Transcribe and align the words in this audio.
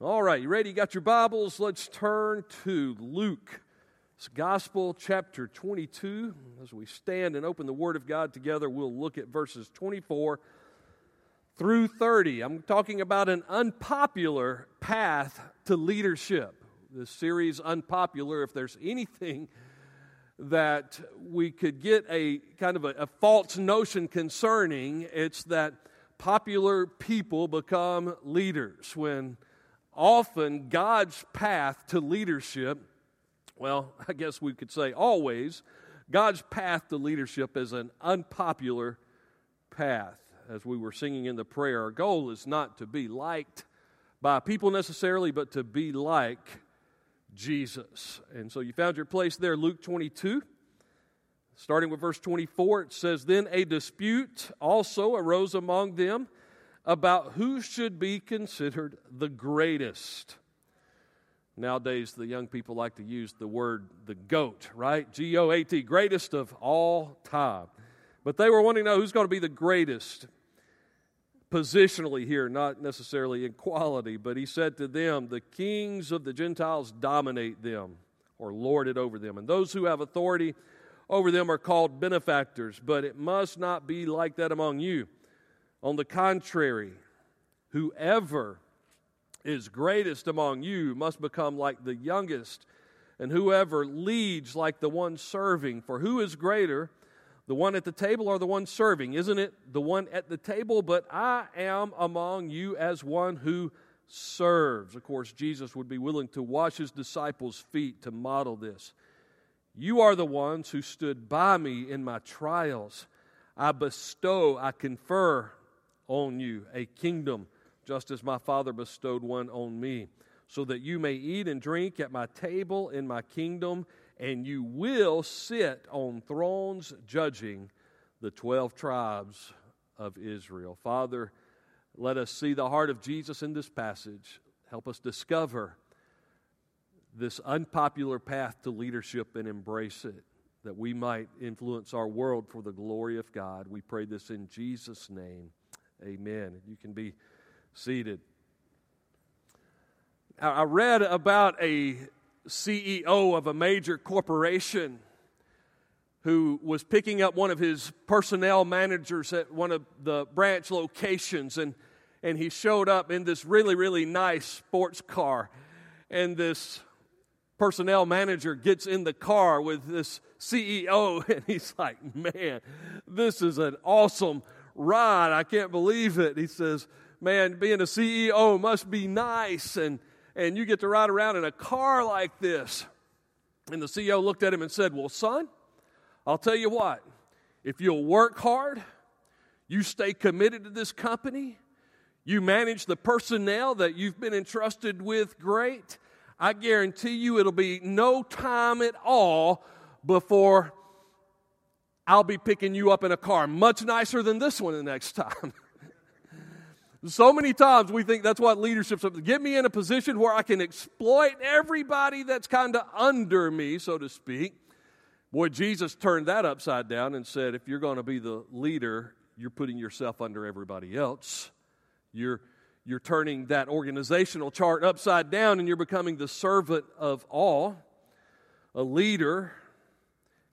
All 0.00 0.22
right, 0.22 0.40
you 0.40 0.48
ready? 0.48 0.68
You 0.68 0.76
got 0.76 0.94
your 0.94 1.00
Bibles? 1.00 1.58
Let's 1.58 1.88
turn 1.88 2.44
to 2.62 2.94
Luke. 3.00 3.62
Gospel 4.32 4.94
chapter 4.94 5.48
22. 5.48 6.36
As 6.62 6.72
we 6.72 6.86
stand 6.86 7.34
and 7.34 7.44
open 7.44 7.66
the 7.66 7.72
Word 7.72 7.96
of 7.96 8.06
God 8.06 8.32
together, 8.32 8.70
we'll 8.70 8.94
look 8.94 9.18
at 9.18 9.26
verses 9.26 9.68
24 9.74 10.38
through 11.56 11.88
30. 11.88 12.42
I'm 12.42 12.62
talking 12.62 13.00
about 13.00 13.28
an 13.28 13.42
unpopular 13.48 14.68
path 14.78 15.40
to 15.64 15.74
leadership. 15.76 16.54
This 16.94 17.10
series, 17.10 17.58
Unpopular, 17.58 18.44
if 18.44 18.54
there's 18.54 18.78
anything 18.80 19.48
that 20.38 21.00
we 21.28 21.50
could 21.50 21.82
get 21.82 22.04
a 22.08 22.38
kind 22.60 22.76
of 22.76 22.84
a, 22.84 22.90
a 22.90 23.06
false 23.08 23.58
notion 23.58 24.06
concerning, 24.06 25.08
it's 25.12 25.42
that 25.44 25.74
popular 26.18 26.86
people 26.86 27.48
become 27.48 28.14
leaders. 28.22 28.94
When 28.94 29.36
often 29.98 30.68
God's 30.68 31.24
path 31.32 31.88
to 31.88 32.00
leadership, 32.00 32.78
well, 33.56 33.92
I 34.08 34.12
guess 34.14 34.40
we 34.40 34.54
could 34.54 34.70
say 34.70 34.92
always, 34.92 35.62
God's 36.10 36.40
path 36.42 36.88
to 36.88 36.96
leadership 36.96 37.56
is 37.56 37.74
an 37.74 37.90
unpopular 38.00 38.98
path. 39.70 40.16
As 40.48 40.64
we 40.64 40.78
were 40.78 40.92
singing 40.92 41.26
in 41.26 41.36
the 41.36 41.44
prayer, 41.44 41.82
our 41.82 41.90
goal 41.90 42.30
is 42.30 42.46
not 42.46 42.78
to 42.78 42.86
be 42.86 43.08
liked 43.08 43.64
by 44.22 44.40
people 44.40 44.70
necessarily, 44.70 45.30
but 45.30 45.50
to 45.52 45.62
be 45.62 45.92
like 45.92 46.38
Jesus. 47.34 48.20
And 48.34 48.50
so 48.50 48.60
you 48.60 48.72
found 48.72 48.96
your 48.96 49.04
place 49.04 49.36
there, 49.36 49.56
Luke 49.56 49.82
22. 49.82 50.42
Starting 51.54 51.90
with 51.90 52.00
verse 52.00 52.20
24, 52.20 52.82
it 52.82 52.92
says, 52.92 53.24
Then 53.24 53.48
a 53.50 53.64
dispute 53.64 54.50
also 54.60 55.16
arose 55.16 55.54
among 55.54 55.96
them 55.96 56.28
about 56.88 57.34
who 57.34 57.60
should 57.60 57.98
be 57.98 58.18
considered 58.18 58.96
the 59.10 59.28
greatest. 59.28 60.36
Nowadays, 61.54 62.12
the 62.12 62.26
young 62.26 62.46
people 62.46 62.74
like 62.74 62.94
to 62.94 63.02
use 63.02 63.34
the 63.38 63.46
word 63.46 63.90
the 64.06 64.14
GOAT, 64.14 64.70
right? 64.74 65.12
G 65.12 65.36
O 65.36 65.50
A 65.50 65.62
T, 65.64 65.82
greatest 65.82 66.32
of 66.32 66.52
all 66.54 67.18
time. 67.24 67.66
But 68.24 68.38
they 68.38 68.48
were 68.48 68.62
wanting 68.62 68.84
to 68.84 68.90
know 68.90 68.96
who's 68.96 69.12
going 69.12 69.24
to 69.24 69.28
be 69.28 69.38
the 69.38 69.50
greatest 69.50 70.28
positionally 71.50 72.26
here, 72.26 72.48
not 72.48 72.80
necessarily 72.80 73.44
in 73.44 73.52
quality. 73.52 74.16
But 74.16 74.38
he 74.38 74.46
said 74.46 74.78
to 74.78 74.88
them, 74.88 75.28
The 75.28 75.42
kings 75.42 76.10
of 76.10 76.24
the 76.24 76.32
Gentiles 76.32 76.90
dominate 76.90 77.62
them 77.62 77.96
or 78.38 78.50
lord 78.50 78.88
it 78.88 78.96
over 78.96 79.18
them. 79.18 79.36
And 79.36 79.46
those 79.46 79.74
who 79.74 79.84
have 79.84 80.00
authority 80.00 80.54
over 81.10 81.30
them 81.30 81.50
are 81.50 81.58
called 81.58 82.00
benefactors. 82.00 82.80
But 82.82 83.04
it 83.04 83.18
must 83.18 83.58
not 83.58 83.86
be 83.86 84.06
like 84.06 84.36
that 84.36 84.52
among 84.52 84.80
you. 84.80 85.06
On 85.82 85.96
the 85.96 86.04
contrary, 86.04 86.92
whoever 87.70 88.58
is 89.44 89.68
greatest 89.68 90.26
among 90.26 90.62
you 90.62 90.94
must 90.94 91.20
become 91.20 91.56
like 91.56 91.84
the 91.84 91.94
youngest, 91.94 92.66
and 93.18 93.30
whoever 93.30 93.86
leads 93.86 94.56
like 94.56 94.80
the 94.80 94.88
one 94.88 95.16
serving. 95.16 95.82
For 95.82 96.00
who 96.00 96.20
is 96.20 96.36
greater, 96.36 96.90
the 97.46 97.54
one 97.54 97.74
at 97.74 97.84
the 97.84 97.92
table 97.92 98.28
or 98.28 98.38
the 98.38 98.46
one 98.46 98.66
serving? 98.66 99.14
Isn't 99.14 99.38
it 99.38 99.54
the 99.72 99.80
one 99.80 100.08
at 100.12 100.28
the 100.28 100.36
table? 100.36 100.82
But 100.82 101.06
I 101.10 101.46
am 101.56 101.92
among 101.98 102.50
you 102.50 102.76
as 102.76 103.02
one 103.02 103.36
who 103.36 103.72
serves. 104.08 104.94
Of 104.94 105.04
course, 105.04 105.32
Jesus 105.32 105.76
would 105.76 105.88
be 105.88 105.98
willing 105.98 106.28
to 106.28 106.42
wash 106.42 106.76
his 106.76 106.90
disciples' 106.90 107.64
feet 107.70 108.02
to 108.02 108.10
model 108.10 108.56
this. 108.56 108.92
You 109.76 110.00
are 110.00 110.16
the 110.16 110.26
ones 110.26 110.70
who 110.70 110.82
stood 110.82 111.28
by 111.28 111.56
me 111.56 111.90
in 111.90 112.02
my 112.02 112.18
trials. 112.20 113.06
I 113.56 113.72
bestow, 113.72 114.58
I 114.58 114.72
confer 114.72 115.52
on 116.08 116.40
you 116.40 116.66
a 116.74 116.86
kingdom, 116.86 117.46
just 117.86 118.10
as 118.10 118.24
my 118.24 118.38
Father 118.38 118.72
bestowed 118.72 119.22
one 119.22 119.48
on 119.50 119.78
me, 119.78 120.08
so 120.48 120.64
that 120.64 120.80
you 120.80 120.98
may 120.98 121.12
eat 121.12 121.46
and 121.46 121.60
drink 121.60 122.00
at 122.00 122.10
my 122.10 122.26
table 122.26 122.88
in 122.88 123.06
my 123.06 123.22
kingdom, 123.22 123.86
and 124.18 124.46
you 124.46 124.62
will 124.62 125.22
sit 125.22 125.86
on 125.90 126.20
thrones 126.22 126.92
judging 127.06 127.70
the 128.20 128.30
12 128.30 128.74
tribes 128.74 129.52
of 129.96 130.18
Israel. 130.18 130.76
Father, 130.82 131.32
let 131.96 132.16
us 132.16 132.30
see 132.30 132.54
the 132.54 132.68
heart 132.68 132.90
of 132.90 133.00
Jesus 133.00 133.42
in 133.42 133.52
this 133.52 133.68
passage. 133.68 134.40
Help 134.70 134.88
us 134.88 134.98
discover 134.98 135.76
this 137.14 137.40
unpopular 137.40 138.18
path 138.18 138.62
to 138.62 138.70
leadership 138.70 139.34
and 139.36 139.48
embrace 139.48 140.04
it, 140.04 140.24
that 140.64 140.76
we 140.76 140.94
might 140.94 141.28
influence 141.40 141.94
our 141.94 142.06
world 142.06 142.46
for 142.48 142.62
the 142.62 142.72
glory 142.72 143.18
of 143.18 143.32
God. 143.32 143.66
We 143.68 143.80
pray 143.80 144.04
this 144.04 144.30
in 144.30 144.48
Jesus' 144.48 145.10
name. 145.10 145.50
Amen. 146.04 146.60
You 146.68 146.76
can 146.76 146.92
be 146.92 147.14
seated. 147.74 148.20
I 150.40 150.62
read 150.62 151.02
about 151.02 151.56
a 151.60 151.96
CEO 152.46 153.36
of 153.36 153.48
a 153.48 153.54
major 153.54 153.98
corporation 153.98 155.00
who 156.20 156.60
was 156.62 156.84
picking 156.84 157.20
up 157.20 157.34
one 157.34 157.50
of 157.50 157.58
his 157.58 157.92
personnel 158.06 158.64
managers 158.64 159.32
at 159.32 159.52
one 159.52 159.72
of 159.72 159.84
the 160.02 160.26
branch 160.34 160.70
locations 160.70 161.58
and 161.58 161.74
and 162.22 162.36
he 162.36 162.50
showed 162.50 162.88
up 162.88 163.10
in 163.10 163.24
this 163.24 163.44
really 163.44 163.74
really 163.74 164.04
nice 164.04 164.44
sports 164.44 165.00
car 165.00 165.50
and 166.10 166.36
this 166.36 166.80
personnel 167.58 168.06
manager 168.06 168.54
gets 168.54 168.86
in 168.86 169.04
the 169.04 169.12
car 169.12 169.60
with 169.60 169.86
this 169.86 170.20
CEO 170.38 171.28
and 171.34 171.42
he's 171.46 171.74
like 171.78 171.96
man 172.14 172.60
this 173.06 173.42
is 173.42 173.58
an 173.58 173.76
awesome 173.84 174.42
ride. 174.78 175.32
I 175.32 175.42
can't 175.42 175.70
believe 175.70 176.18
it. 176.18 176.38
He 176.38 176.46
says, 176.46 176.86
Man, 177.20 177.58
being 177.58 177.80
a 177.80 177.84
CEO 177.84 178.60
must 178.60 178.88
be 178.88 179.08
nice, 179.08 179.76
and, 179.76 179.98
and 180.36 180.56
you 180.56 180.64
get 180.64 180.80
to 180.80 180.88
ride 180.88 181.10
around 181.10 181.36
in 181.36 181.44
a 181.44 181.50
car 181.50 182.04
like 182.04 182.38
this. 182.38 182.86
And 183.72 183.82
the 183.82 183.86
CEO 183.86 184.22
looked 184.22 184.44
at 184.44 184.54
him 184.54 184.62
and 184.62 184.70
said, 184.70 184.94
Well, 184.94 185.08
son, 185.08 185.48
I'll 186.26 186.38
tell 186.38 186.56
you 186.56 186.70
what, 186.70 187.02
if 187.64 187.80
you'll 187.80 188.04
work 188.04 188.38
hard, 188.38 188.82
you 189.66 189.82
stay 189.82 190.14
committed 190.14 190.64
to 190.64 190.70
this 190.70 190.92
company, 190.92 191.58
you 192.24 192.40
manage 192.40 192.86
the 192.86 192.96
personnel 192.96 193.74
that 193.76 193.96
you've 193.96 194.20
been 194.20 194.34
entrusted 194.34 195.02
with 195.02 195.38
great, 195.38 195.98
I 196.38 196.52
guarantee 196.52 197.16
you 197.16 197.38
it'll 197.38 197.50
be 197.50 197.80
no 197.82 198.22
time 198.22 198.80
at 198.80 198.94
all 199.04 199.64
before 200.06 200.72
I'll 202.08 202.24
be 202.24 202.38
picking 202.38 202.74
you 202.74 202.90
up 202.90 203.04
in 203.04 203.12
a 203.12 203.18
car 203.18 203.46
much 203.46 203.84
nicer 203.84 204.22
than 204.22 204.38
this 204.38 204.62
one 204.62 204.72
the 204.72 204.82
next 204.82 205.12
time. 205.12 205.52
so 207.06 207.34
many 207.34 207.52
times 207.52 207.92
we 207.92 208.02
think 208.02 208.22
that's 208.22 208.40
what 208.40 208.56
leadership's 208.56 209.02
to. 209.02 209.10
Get 209.10 209.42
me 209.42 209.58
in 209.58 209.66
a 209.66 209.70
position 209.70 210.18
where 210.18 210.32
I 210.32 210.40
can 210.40 210.62
exploit 210.62 211.34
everybody 211.42 212.22
that's 212.22 212.46
kind 212.46 212.74
of 212.74 212.86
under 212.96 213.50
me, 213.50 213.78
so 213.78 213.98
to 213.98 214.08
speak. 214.08 214.54
Boy, 215.30 215.50
Jesus 215.50 215.94
turned 215.94 216.26
that 216.28 216.46
upside 216.46 216.88
down 216.88 217.14
and 217.14 217.26
said, 217.26 217.54
if 217.54 217.68
you're 217.68 217.78
going 217.78 217.96
to 217.98 218.02
be 218.02 218.18
the 218.18 218.42
leader, 218.50 219.14
you're 219.36 219.50
putting 219.50 219.76
yourself 219.76 220.22
under 220.22 220.46
everybody 220.46 220.96
else. 220.96 221.50
You're, 222.14 222.40
you're 222.86 223.00
turning 223.00 223.48
that 223.48 223.68
organizational 223.68 224.50
chart 224.50 224.82
upside 224.82 225.30
down 225.30 225.58
and 225.58 225.68
you're 225.68 225.76
becoming 225.76 226.16
the 226.16 226.26
servant 226.26 226.86
of 226.98 227.26
all. 227.28 227.76
A 228.74 228.82
leader 228.82 229.52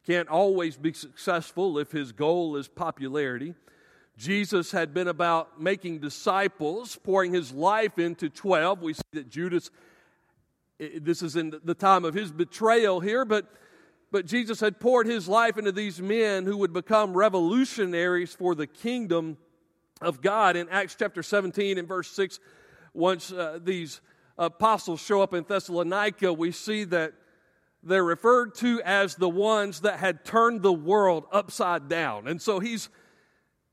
can't 0.05 0.29
always 0.29 0.77
be 0.77 0.93
successful 0.93 1.79
if 1.79 1.91
his 1.91 2.11
goal 2.11 2.57
is 2.57 2.67
popularity. 2.67 3.55
Jesus 4.17 4.71
had 4.71 4.93
been 4.93 5.07
about 5.07 5.61
making 5.61 5.99
disciples, 5.99 6.95
pouring 7.03 7.33
his 7.33 7.51
life 7.51 7.97
into 7.97 8.29
12. 8.29 8.81
We 8.81 8.93
see 8.93 9.01
that 9.13 9.29
Judas, 9.29 9.71
this 10.79 11.21
is 11.21 11.35
in 11.35 11.59
the 11.63 11.73
time 11.73 12.05
of 12.05 12.13
his 12.13 12.31
betrayal 12.31 12.99
here, 12.99 13.25
but, 13.25 13.51
but 14.11 14.25
Jesus 14.25 14.59
had 14.59 14.79
poured 14.79 15.07
his 15.07 15.27
life 15.27 15.57
into 15.57 15.71
these 15.71 16.01
men 16.01 16.45
who 16.45 16.57
would 16.57 16.71
become 16.71 17.13
revolutionaries 17.13 18.33
for 18.33 18.55
the 18.55 18.67
kingdom 18.67 19.37
of 20.01 20.21
God. 20.21 20.55
In 20.55 20.69
Acts 20.69 20.95
chapter 20.97 21.23
17 21.23 21.77
and 21.77 21.87
verse 21.87 22.09
6, 22.11 22.39
once 22.93 23.33
uh, 23.33 23.59
these 23.61 23.99
apostles 24.37 25.01
show 25.01 25.21
up 25.21 25.33
in 25.33 25.43
Thessalonica, 25.43 26.31
we 26.31 26.51
see 26.51 26.83
that 26.85 27.13
they're 27.85 28.03
referred 28.03 28.55
to 28.55 28.81
as 28.83 29.15
the 29.15 29.29
ones 29.29 29.81
that 29.81 29.99
had 29.99 30.25
turned 30.25 30.63
the 30.63 30.73
world 30.73 31.25
upside 31.31 31.87
down. 31.87 32.27
And 32.27 32.41
so 32.41 32.59
he's 32.59 32.89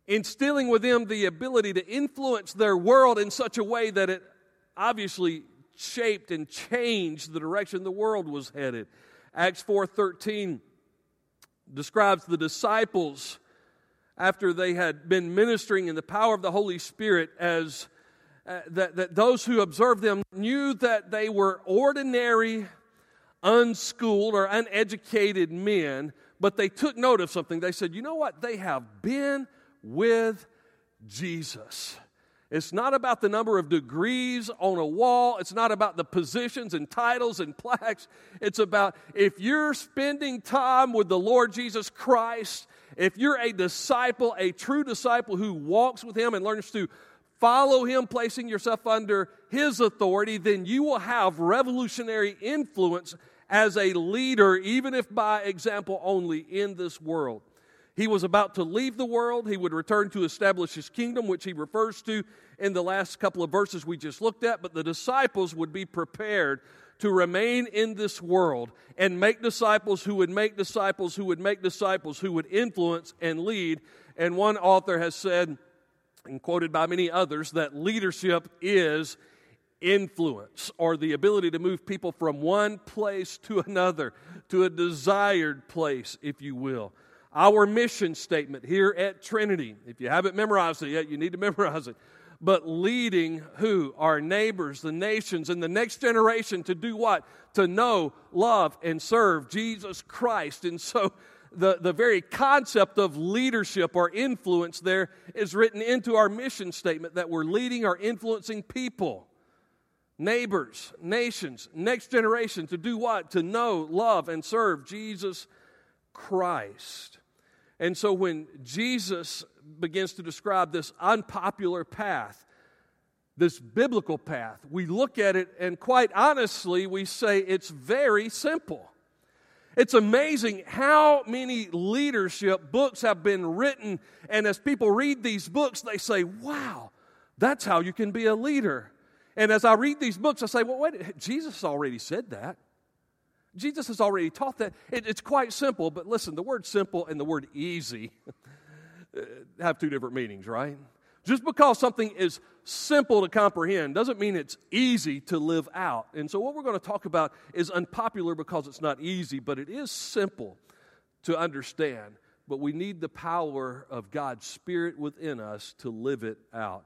instilling 0.06 0.68
with 0.68 0.82
them 0.82 1.06
the 1.06 1.24
ability 1.24 1.72
to 1.72 1.86
influence 1.88 2.52
their 2.52 2.76
world 2.76 3.18
in 3.18 3.30
such 3.30 3.56
a 3.56 3.64
way 3.64 3.90
that 3.90 4.10
it 4.10 4.22
obviously 4.76 5.44
shaped 5.76 6.30
and 6.30 6.46
changed 6.48 7.32
the 7.32 7.40
direction 7.40 7.82
the 7.82 7.90
world 7.90 8.28
was 8.28 8.50
headed. 8.50 8.86
Acts 9.34 9.62
4:13 9.62 10.60
describes 11.72 12.26
the 12.26 12.36
disciples 12.36 13.38
after 14.18 14.52
they 14.52 14.74
had 14.74 15.08
been 15.08 15.34
ministering 15.34 15.88
in 15.88 15.94
the 15.94 16.02
power 16.02 16.34
of 16.34 16.42
the 16.42 16.50
Holy 16.50 16.78
Spirit 16.78 17.30
as 17.38 17.88
uh, 18.46 18.60
that, 18.66 18.96
that 18.96 19.14
those 19.14 19.46
who 19.46 19.62
observed 19.62 20.02
them 20.02 20.22
knew 20.34 20.74
that 20.74 21.10
they 21.10 21.30
were 21.30 21.62
ordinary 21.64 22.66
unschooled 23.42 24.34
or 24.34 24.44
uneducated 24.44 25.50
men, 25.50 26.12
but 26.40 26.56
they 26.56 26.68
took 26.68 26.96
note 26.96 27.20
of 27.20 27.30
something. 27.30 27.60
They 27.60 27.72
said, 27.72 27.94
you 27.94 28.02
know 28.02 28.14
what? 28.14 28.40
They 28.40 28.56
have 28.56 29.02
been 29.02 29.46
with 29.82 30.46
Jesus. 31.06 31.96
It's 32.50 32.72
not 32.72 32.92
about 32.92 33.22
the 33.22 33.30
number 33.30 33.58
of 33.58 33.70
degrees 33.70 34.50
on 34.58 34.76
a 34.76 34.84
wall. 34.84 35.38
It's 35.38 35.54
not 35.54 35.72
about 35.72 35.96
the 35.96 36.04
positions 36.04 36.74
and 36.74 36.88
titles 36.88 37.40
and 37.40 37.56
plaques. 37.56 38.08
It's 38.42 38.58
about 38.58 38.94
if 39.14 39.40
you're 39.40 39.72
spending 39.72 40.42
time 40.42 40.92
with 40.92 41.08
the 41.08 41.18
Lord 41.18 41.54
Jesus 41.54 41.88
Christ, 41.88 42.66
if 42.98 43.16
you're 43.16 43.40
a 43.40 43.52
disciple, 43.52 44.36
a 44.38 44.52
true 44.52 44.84
disciple 44.84 45.38
who 45.38 45.54
walks 45.54 46.04
with 46.04 46.14
Him 46.14 46.34
and 46.34 46.44
learns 46.44 46.70
to 46.72 46.88
follow 47.40 47.86
Him, 47.86 48.06
placing 48.06 48.48
yourself 48.48 48.86
under 48.86 49.30
His 49.50 49.80
authority, 49.80 50.36
then 50.36 50.66
you 50.66 50.82
will 50.82 50.98
have 50.98 51.38
revolutionary 51.38 52.36
influence 52.42 53.14
as 53.52 53.76
a 53.76 53.92
leader, 53.92 54.56
even 54.56 54.94
if 54.94 55.14
by 55.14 55.42
example 55.42 56.00
only 56.02 56.38
in 56.38 56.74
this 56.74 57.00
world. 57.00 57.42
He 57.94 58.06
was 58.06 58.24
about 58.24 58.54
to 58.54 58.62
leave 58.64 58.96
the 58.96 59.04
world. 59.04 59.46
He 59.46 59.58
would 59.58 59.74
return 59.74 60.08
to 60.10 60.24
establish 60.24 60.72
his 60.72 60.88
kingdom, 60.88 61.28
which 61.28 61.44
he 61.44 61.52
refers 61.52 62.00
to 62.02 62.24
in 62.58 62.72
the 62.72 62.82
last 62.82 63.20
couple 63.20 63.42
of 63.42 63.50
verses 63.50 63.84
we 63.84 63.98
just 63.98 64.22
looked 64.22 64.42
at. 64.42 64.62
But 64.62 64.72
the 64.72 64.82
disciples 64.82 65.54
would 65.54 65.70
be 65.70 65.84
prepared 65.84 66.62
to 67.00 67.10
remain 67.10 67.66
in 67.66 67.94
this 67.94 68.22
world 68.22 68.72
and 68.96 69.20
make 69.20 69.42
disciples 69.42 70.02
who 70.02 70.14
would 70.14 70.30
make 70.30 70.56
disciples 70.56 71.14
who 71.14 71.26
would 71.26 71.40
make 71.40 71.62
disciples 71.62 72.18
who 72.18 72.32
would 72.32 72.46
influence 72.46 73.12
and 73.20 73.40
lead. 73.40 73.82
And 74.16 74.38
one 74.38 74.56
author 74.56 74.98
has 74.98 75.14
said, 75.14 75.58
and 76.24 76.40
quoted 76.40 76.72
by 76.72 76.86
many 76.86 77.10
others, 77.10 77.50
that 77.50 77.76
leadership 77.76 78.48
is 78.62 79.18
influence 79.82 80.70
or 80.78 80.96
the 80.96 81.12
ability 81.12 81.50
to 81.50 81.58
move 81.58 81.84
people 81.84 82.12
from 82.12 82.40
one 82.40 82.78
place 82.78 83.38
to 83.38 83.60
another, 83.60 84.14
to 84.48 84.64
a 84.64 84.70
desired 84.70 85.68
place, 85.68 86.16
if 86.22 86.40
you 86.40 86.54
will 86.54 86.92
our 87.34 87.66
mission 87.66 88.14
statement 88.14 88.64
here 88.64 88.94
at 88.96 89.22
Trinity. 89.22 89.76
If 89.86 90.00
you 90.00 90.08
haven't 90.08 90.34
memorized 90.34 90.82
it 90.82 90.90
yet, 90.90 91.08
you 91.08 91.16
need 91.16 91.32
to 91.32 91.38
memorize 91.38 91.88
it. 91.88 91.96
But 92.40 92.68
leading 92.68 93.42
who? 93.56 93.94
Our 93.96 94.20
neighbors, 94.20 94.80
the 94.80 94.92
nations, 94.92 95.48
and 95.48 95.62
the 95.62 95.68
next 95.68 96.00
generation 96.00 96.64
to 96.64 96.74
do 96.74 96.96
what? 96.96 97.24
To 97.54 97.68
know, 97.68 98.12
love, 98.32 98.76
and 98.82 99.00
serve 99.00 99.48
Jesus 99.48 100.02
Christ. 100.02 100.64
And 100.64 100.80
so 100.80 101.12
the, 101.52 101.78
the 101.80 101.92
very 101.92 102.20
concept 102.20 102.98
of 102.98 103.16
leadership 103.16 103.94
or 103.94 104.10
influence 104.10 104.80
there 104.80 105.10
is 105.34 105.54
written 105.54 105.80
into 105.80 106.16
our 106.16 106.28
mission 106.28 106.72
statement 106.72 107.14
that 107.14 107.30
we're 107.30 107.44
leading 107.44 107.84
or 107.84 107.96
influencing 107.96 108.64
people, 108.64 109.28
neighbors, 110.22 110.92
nations, 111.02 111.68
next 111.74 112.10
generation 112.10 112.66
to 112.68 112.78
do 112.78 112.96
what? 112.96 113.30
To 113.32 113.42
know, 113.42 113.86
love, 113.90 114.28
and 114.28 114.44
serve 114.44 114.86
Jesus 114.86 115.46
Christ. 116.12 117.18
And 117.80 117.96
so 117.96 118.12
when 118.12 118.46
Jesus 118.62 119.44
begins 119.80 120.12
to 120.14 120.22
describe 120.22 120.72
this 120.72 120.92
unpopular 121.00 121.84
path, 121.84 122.46
this 123.36 123.58
biblical 123.58 124.18
path, 124.18 124.60
we 124.70 124.86
look 124.86 125.18
at 125.18 125.34
it 125.34 125.48
and 125.58 125.78
quite 125.78 126.12
honestly, 126.14 126.86
we 126.86 127.04
say 127.04 127.38
it's 127.38 127.70
very 127.70 128.28
simple. 128.28 128.88
It's 129.76 129.94
amazing 129.94 130.64
how 130.66 131.22
many 131.26 131.68
leadership 131.72 132.70
books 132.70 133.00
have 133.00 133.22
been 133.22 133.56
written, 133.56 134.00
and 134.28 134.46
as 134.46 134.58
people 134.58 134.90
read 134.90 135.22
these 135.22 135.48
books, 135.48 135.80
they 135.80 135.96
say, 135.96 136.24
Wow, 136.24 136.90
that's 137.38 137.64
how 137.64 137.80
you 137.80 137.94
can 137.94 138.10
be 138.10 138.26
a 138.26 138.34
leader. 138.34 138.92
And 139.36 139.50
as 139.50 139.64
I 139.64 139.74
read 139.74 140.00
these 140.00 140.18
books, 140.18 140.42
I 140.42 140.46
say, 140.46 140.62
Well, 140.62 140.78
wait, 140.78 141.18
Jesus 141.18 141.64
already 141.64 141.98
said 141.98 142.30
that. 142.30 142.56
Jesus 143.56 143.88
has 143.88 144.00
already 144.00 144.30
taught 144.30 144.58
that. 144.58 144.72
It, 144.90 145.06
it's 145.06 145.20
quite 145.20 145.52
simple, 145.52 145.90
but 145.90 146.06
listen, 146.06 146.34
the 146.34 146.42
word 146.42 146.66
simple 146.66 147.06
and 147.06 147.20
the 147.20 147.24
word 147.24 147.48
easy 147.52 148.10
have 149.60 149.78
two 149.78 149.90
different 149.90 150.14
meanings, 150.14 150.46
right? 150.46 150.76
Just 151.24 151.44
because 151.44 151.78
something 151.78 152.10
is 152.16 152.40
simple 152.64 153.22
to 153.22 153.28
comprehend 153.28 153.94
doesn't 153.94 154.18
mean 154.18 154.36
it's 154.36 154.56
easy 154.70 155.20
to 155.20 155.38
live 155.38 155.68
out. 155.74 156.08
And 156.14 156.30
so, 156.30 156.40
what 156.40 156.54
we're 156.54 156.62
going 156.62 156.78
to 156.78 156.84
talk 156.84 157.04
about 157.04 157.32
is 157.54 157.70
unpopular 157.70 158.34
because 158.34 158.66
it's 158.66 158.80
not 158.80 159.00
easy, 159.00 159.38
but 159.38 159.58
it 159.58 159.68
is 159.68 159.90
simple 159.90 160.56
to 161.24 161.38
understand. 161.38 162.14
But 162.48 162.58
we 162.58 162.72
need 162.72 163.00
the 163.00 163.08
power 163.08 163.86
of 163.88 164.10
God's 164.10 164.46
Spirit 164.46 164.98
within 164.98 165.38
us 165.38 165.74
to 165.78 165.90
live 165.90 166.24
it 166.24 166.38
out. 166.52 166.84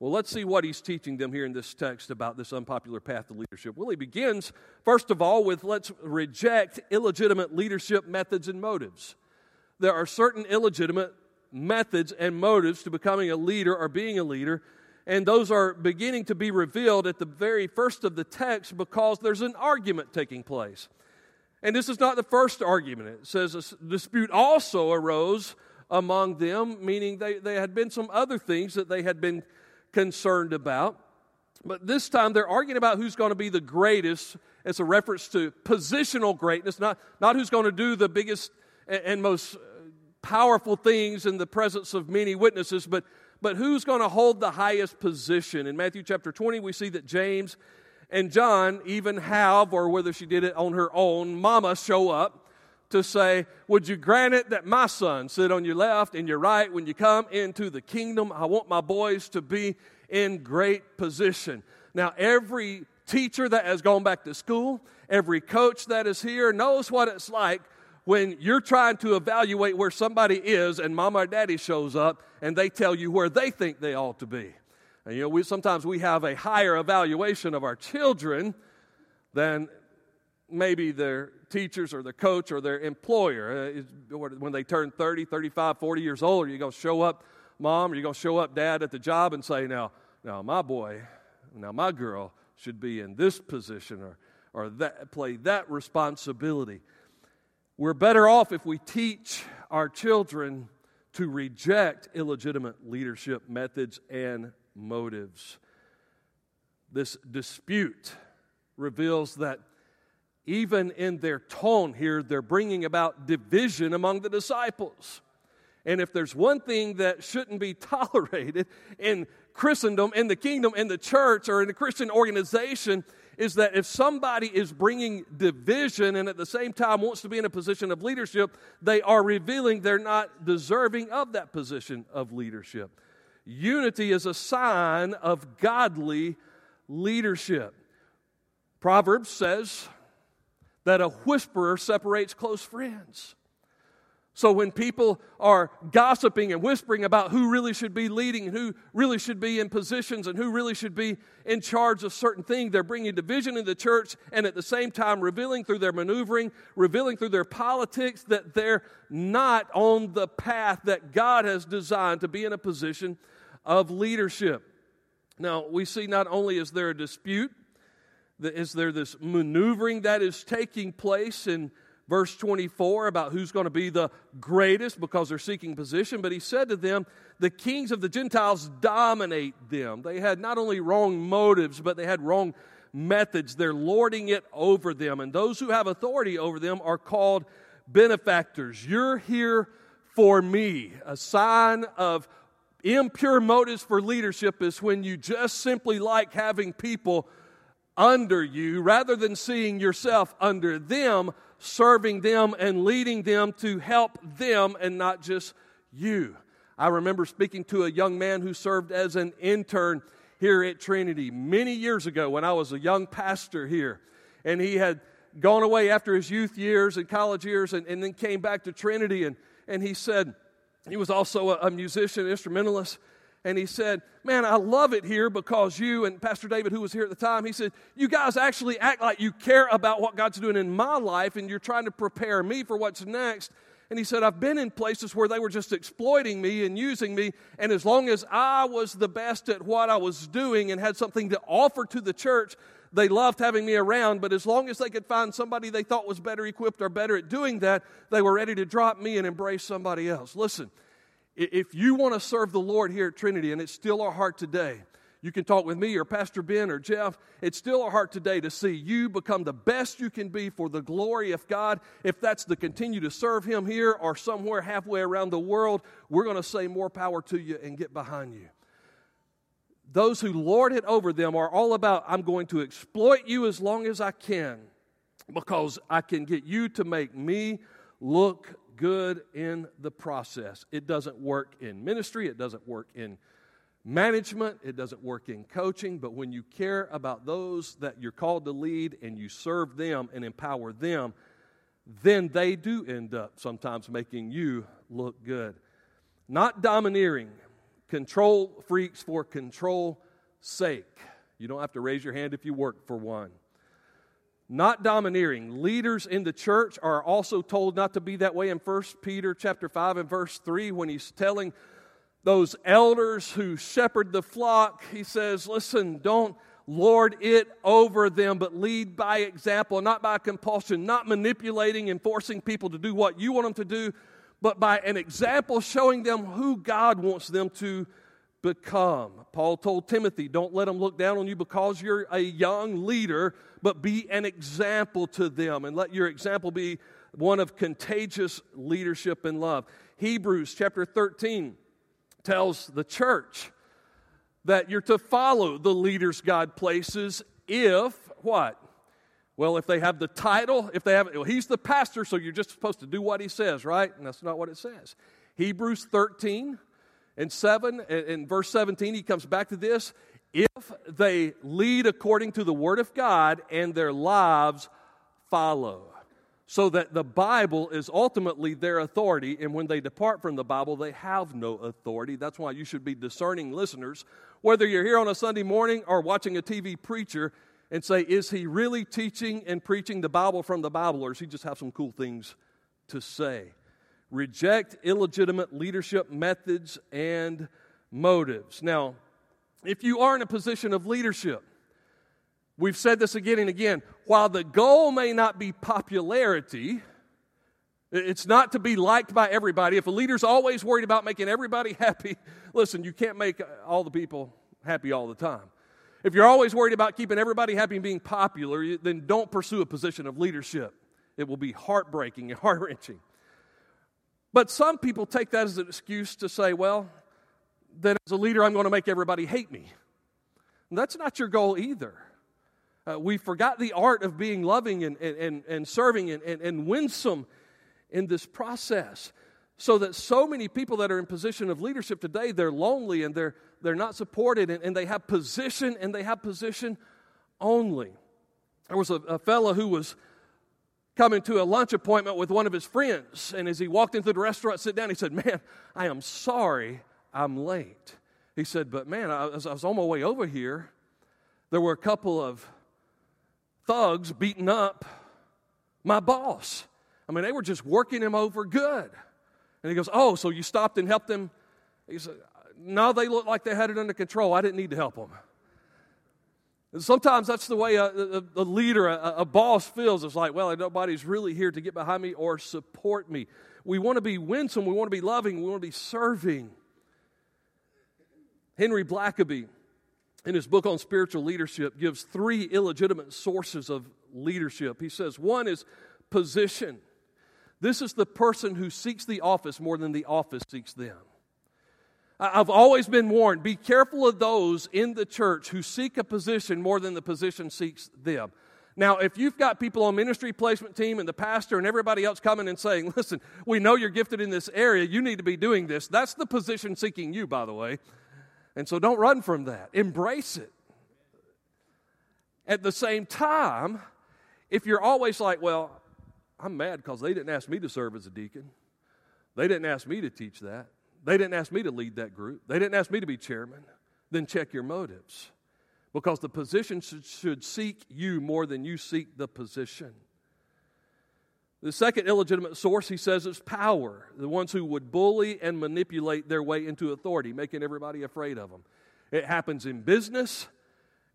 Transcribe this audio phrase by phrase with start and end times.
[0.00, 3.26] Well, let's see what he's teaching them here in this text about this unpopular path
[3.28, 3.76] to leadership.
[3.76, 4.52] Well, he begins,
[4.84, 9.16] first of all, with let's reject illegitimate leadership methods and motives.
[9.80, 11.14] There are certain illegitimate
[11.50, 14.62] methods and motives to becoming a leader or being a leader,
[15.04, 19.18] and those are beginning to be revealed at the very first of the text because
[19.18, 20.88] there's an argument taking place.
[21.60, 23.08] And this is not the first argument.
[23.08, 25.56] It says a dispute also arose
[25.90, 29.42] among them, meaning they, they had been some other things that they had been
[29.92, 30.98] concerned about.
[31.64, 34.36] But this time they're arguing about who's going to be the greatest.
[34.64, 38.52] It's a reference to positional greatness, not, not who's going to do the biggest
[38.86, 39.56] and most
[40.22, 43.04] powerful things in the presence of many witnesses, but,
[43.42, 45.66] but who's going to hold the highest position.
[45.66, 47.56] In Matthew chapter 20, we see that James
[48.10, 52.47] and John even have, or whether she did it on her own, mama show up
[52.90, 56.38] to say, Would you grant it that my son sit on your left and your
[56.38, 58.32] right when you come into the kingdom?
[58.32, 59.76] I want my boys to be
[60.08, 61.62] in great position.
[61.94, 66.90] Now, every teacher that has gone back to school, every coach that is here knows
[66.90, 67.62] what it's like
[68.04, 72.56] when you're trying to evaluate where somebody is and mama or daddy shows up and
[72.56, 74.54] they tell you where they think they ought to be.
[75.04, 78.54] And you know, we, sometimes we have a higher evaluation of our children
[79.34, 79.68] than
[80.50, 83.72] maybe their teachers or their coach or their employer.
[84.10, 87.24] Uh, when they turn 30, 35, 40 years old, are you going to show up,
[87.58, 89.92] mom, or are you going to show up, dad, at the job and say, now,
[90.24, 91.02] now my boy,
[91.54, 94.18] now my girl should be in this position or,
[94.52, 96.80] or that, play that responsibility.
[97.76, 100.68] We're better off if we teach our children
[101.12, 105.58] to reject illegitimate leadership methods and motives.
[106.90, 108.12] This dispute
[108.76, 109.60] reveals that
[110.48, 115.20] even in their tone here, they're bringing about division among the disciples.
[115.84, 118.66] And if there's one thing that shouldn't be tolerated
[118.98, 123.04] in Christendom, in the kingdom, in the church, or in a Christian organization,
[123.36, 127.36] is that if somebody is bringing division and at the same time wants to be
[127.36, 132.32] in a position of leadership, they are revealing they're not deserving of that position of
[132.32, 132.90] leadership.
[133.44, 136.36] Unity is a sign of godly
[136.88, 137.74] leadership.
[138.80, 139.88] Proverbs says,
[140.88, 143.34] that a whisperer separates close friends.
[144.38, 148.72] So when people are gossiping and whispering about who really should be leading and who
[148.94, 152.70] really should be in positions and who really should be in charge of certain things,
[152.70, 156.52] they're bringing division in the church and at the same time revealing through their maneuvering,
[156.76, 162.28] revealing through their politics that they're not on the path that God has designed to
[162.28, 163.18] be in a position
[163.66, 164.62] of leadership.
[165.36, 167.50] Now, we see not only is there a dispute,
[168.40, 171.70] is there this maneuvering that is taking place in
[172.08, 176.40] verse 24 about who's going to be the greatest because they're seeking position, but he
[176.40, 177.06] said to them,
[177.38, 180.02] The kings of the Gentiles dominate them.
[180.02, 182.54] They had not only wrong motives, but they had wrong
[182.92, 183.56] methods.
[183.56, 187.44] They're lording it over them, and those who have authority over them are called
[187.86, 188.86] benefactors.
[188.86, 189.68] You're here
[190.14, 190.92] for me.
[191.04, 192.28] A sign of
[192.82, 197.28] impure motives for leadership is when you just simply like having people
[197.98, 204.18] under you rather than seeing yourself under them, serving them and leading them to help
[204.38, 205.52] them and not just
[205.92, 206.36] you.
[206.78, 210.00] I remember speaking to a young man who served as an intern
[210.38, 214.00] here at Trinity many years ago when I was a young pastor here.
[214.44, 215.00] And he had
[215.40, 218.72] gone away after his youth years and college years and, and then came back to
[218.72, 219.24] Trinity.
[219.24, 219.34] And,
[219.66, 220.34] and he said,
[220.88, 222.98] he was also a, a musician, instrumentalist.
[223.44, 226.92] And he said, Man, I love it here because you and Pastor David, who was
[226.92, 230.16] here at the time, he said, You guys actually act like you care about what
[230.16, 233.50] God's doing in my life and you're trying to prepare me for what's next.
[233.90, 237.14] And he said, I've been in places where they were just exploiting me and using
[237.14, 237.32] me.
[237.58, 240.96] And as long as I was the best at what I was doing and had
[240.96, 242.54] something to offer to the church,
[242.92, 244.20] they loved having me around.
[244.20, 247.16] But as long as they could find somebody they thought was better equipped or better
[247.16, 250.36] at doing that, they were ready to drop me and embrace somebody else.
[250.36, 250.70] Listen,
[251.38, 254.38] if you want to serve the Lord here at Trinity, and it's still our heart
[254.38, 254.82] today,
[255.20, 257.16] you can talk with me or Pastor Ben or Jeff.
[257.40, 260.68] It's still our heart today to see you become the best you can be for
[260.68, 261.80] the glory of God.
[262.04, 266.24] If that's to continue to serve Him here or somewhere halfway around the world, we're
[266.24, 268.48] going to say more power to you and get behind you.
[269.92, 273.60] Those who lord it over them are all about, I'm going to exploit you as
[273.60, 274.58] long as I can
[275.32, 277.60] because I can get you to make me
[278.00, 280.64] look good in the process.
[280.72, 283.18] It doesn't work in ministry, it doesn't work in
[283.84, 288.44] management, it doesn't work in coaching, but when you care about those that you're called
[288.46, 291.12] to lead and you serve them and empower them,
[292.02, 295.54] then they do end up sometimes making you look good.
[296.28, 297.30] Not domineering,
[297.88, 300.00] control freaks for control
[300.40, 300.84] sake.
[301.38, 303.30] You don't have to raise your hand if you work for one.
[304.48, 305.62] Not domineering.
[305.62, 309.34] Leaders in the church are also told not to be that way in 1 Peter
[309.34, 311.52] chapter 5 and verse 3 when he's telling
[312.24, 316.34] those elders who shepherd the flock, he says, Listen, don't
[316.66, 322.40] lord it over them, but lead by example, not by compulsion, not manipulating and forcing
[322.40, 323.92] people to do what you want them to do,
[324.40, 327.86] but by an example showing them who God wants them to
[328.42, 329.12] become.
[329.32, 333.34] Paul told Timothy, Don't let them look down on you because you're a young leader,
[333.62, 336.78] but be an example to them, and let your example be
[337.16, 339.64] one of contagious leadership and love.
[339.96, 341.56] Hebrews chapter 13
[342.22, 343.50] tells the church
[344.44, 348.60] that you're to follow the leaders God places if what?
[349.36, 352.32] Well, if they have the title, if they have, well, he's the pastor, so you're
[352.32, 353.96] just supposed to do what he says, right?
[353.96, 354.96] And that's not what it says.
[355.36, 356.58] Hebrews 13
[357.18, 359.92] and 7, and verse 17, he comes back to this.
[360.32, 364.68] If they lead according to the word of God and their lives
[365.28, 365.92] follow
[366.46, 370.76] so that the Bible is ultimately their authority, and when they depart from the Bible,
[370.76, 372.16] they have no authority.
[372.16, 374.06] That's why you should be discerning listeners,
[374.40, 377.32] whether you're here on a Sunday morning or watching a TV preacher,
[377.70, 381.18] and say, is he really teaching and preaching the Bible from the Bible, or does
[381.18, 382.34] he just have some cool things
[382.88, 383.52] to say?
[384.10, 387.48] Reject illegitimate leadership methods and
[387.90, 388.62] motives.
[388.62, 388.94] Now,
[389.64, 391.42] if you are in a position of leadership,
[392.58, 393.82] We've said this again and again.
[394.06, 396.80] While the goal may not be popularity,
[397.92, 399.76] it's not to be liked by everybody.
[399.76, 402.16] If a leader's always worried about making everybody happy,
[402.52, 404.34] listen, you can't make all the people
[404.64, 405.46] happy all the time.
[406.02, 409.66] If you're always worried about keeping everybody happy and being popular, then don't pursue a
[409.66, 410.74] position of leadership.
[411.16, 412.98] It will be heartbreaking and heart wrenching.
[414.32, 416.88] But some people take that as an excuse to say, well,
[417.80, 419.66] then as a leader, I'm going to make everybody hate me.
[420.70, 421.94] And that's not your goal either.
[422.86, 426.66] Uh, we forgot the art of being loving and, and, and serving and, and, and
[426.66, 427.26] winsome
[427.90, 429.12] in this process.
[429.56, 433.14] So that so many people that are in position of leadership today, they're lonely and
[433.14, 436.78] they're, they're not supported and, and they have position and they have position
[437.40, 437.90] only.
[438.68, 439.96] There was a, a fellow who was
[440.98, 444.12] coming to a lunch appointment with one of his friends, and as he walked into
[444.12, 445.40] the restaurant, sit down, he said, Man,
[445.74, 446.80] I am sorry
[447.14, 447.94] I'm late.
[448.34, 450.70] He said, But man, I was, I was on my way over here.
[451.50, 452.44] There were a couple of
[453.64, 454.84] thugs beating up
[455.84, 456.64] my boss.
[457.08, 458.90] I mean, they were just working him over good.
[459.62, 461.30] And he goes, Oh, so you stopped and helped them?
[461.88, 462.16] He said,
[462.60, 464.34] No, they looked like they had it under control.
[464.34, 465.10] I didn't need to help them.
[466.76, 470.04] Sometimes that's the way a, a, a leader, a, a boss feels.
[470.04, 473.26] It's like, well, nobody's really here to get behind me or support me.
[473.64, 476.50] We want to be winsome, we want to be loving, we want to be serving.
[478.56, 479.46] Henry Blackaby,
[480.26, 484.80] in his book on spiritual leadership, gives three illegitimate sources of leadership.
[484.80, 485.64] He says one is
[486.10, 486.78] position.
[487.60, 490.98] This is the person who seeks the office more than the office seeks them.
[492.20, 496.60] I've always been warned be careful of those in the church who seek a position
[496.60, 498.32] more than the position seeks them.
[498.76, 502.20] Now, if you've got people on ministry placement team and the pastor and everybody else
[502.20, 505.36] coming and saying, listen, we know you're gifted in this area, you need to be
[505.36, 507.78] doing this, that's the position seeking you, by the way.
[508.54, 510.52] And so don't run from that, embrace it.
[512.46, 513.80] At the same time,
[514.48, 515.70] if you're always like, well,
[516.40, 518.50] I'm mad because they didn't ask me to serve as a deacon,
[519.36, 520.66] they didn't ask me to teach that,
[521.08, 522.42] they didn't ask me to lead that group.
[522.48, 523.60] They didn't ask me to be chairman.
[524.10, 525.30] Then check your motives.
[525.94, 529.94] Because the position should, should seek you more than you seek the position.
[531.62, 534.06] The second illegitimate source, he says, is power.
[534.18, 538.50] The ones who would bully and manipulate their way into authority, making everybody afraid of
[538.50, 538.64] them.
[539.10, 540.46] It happens in business,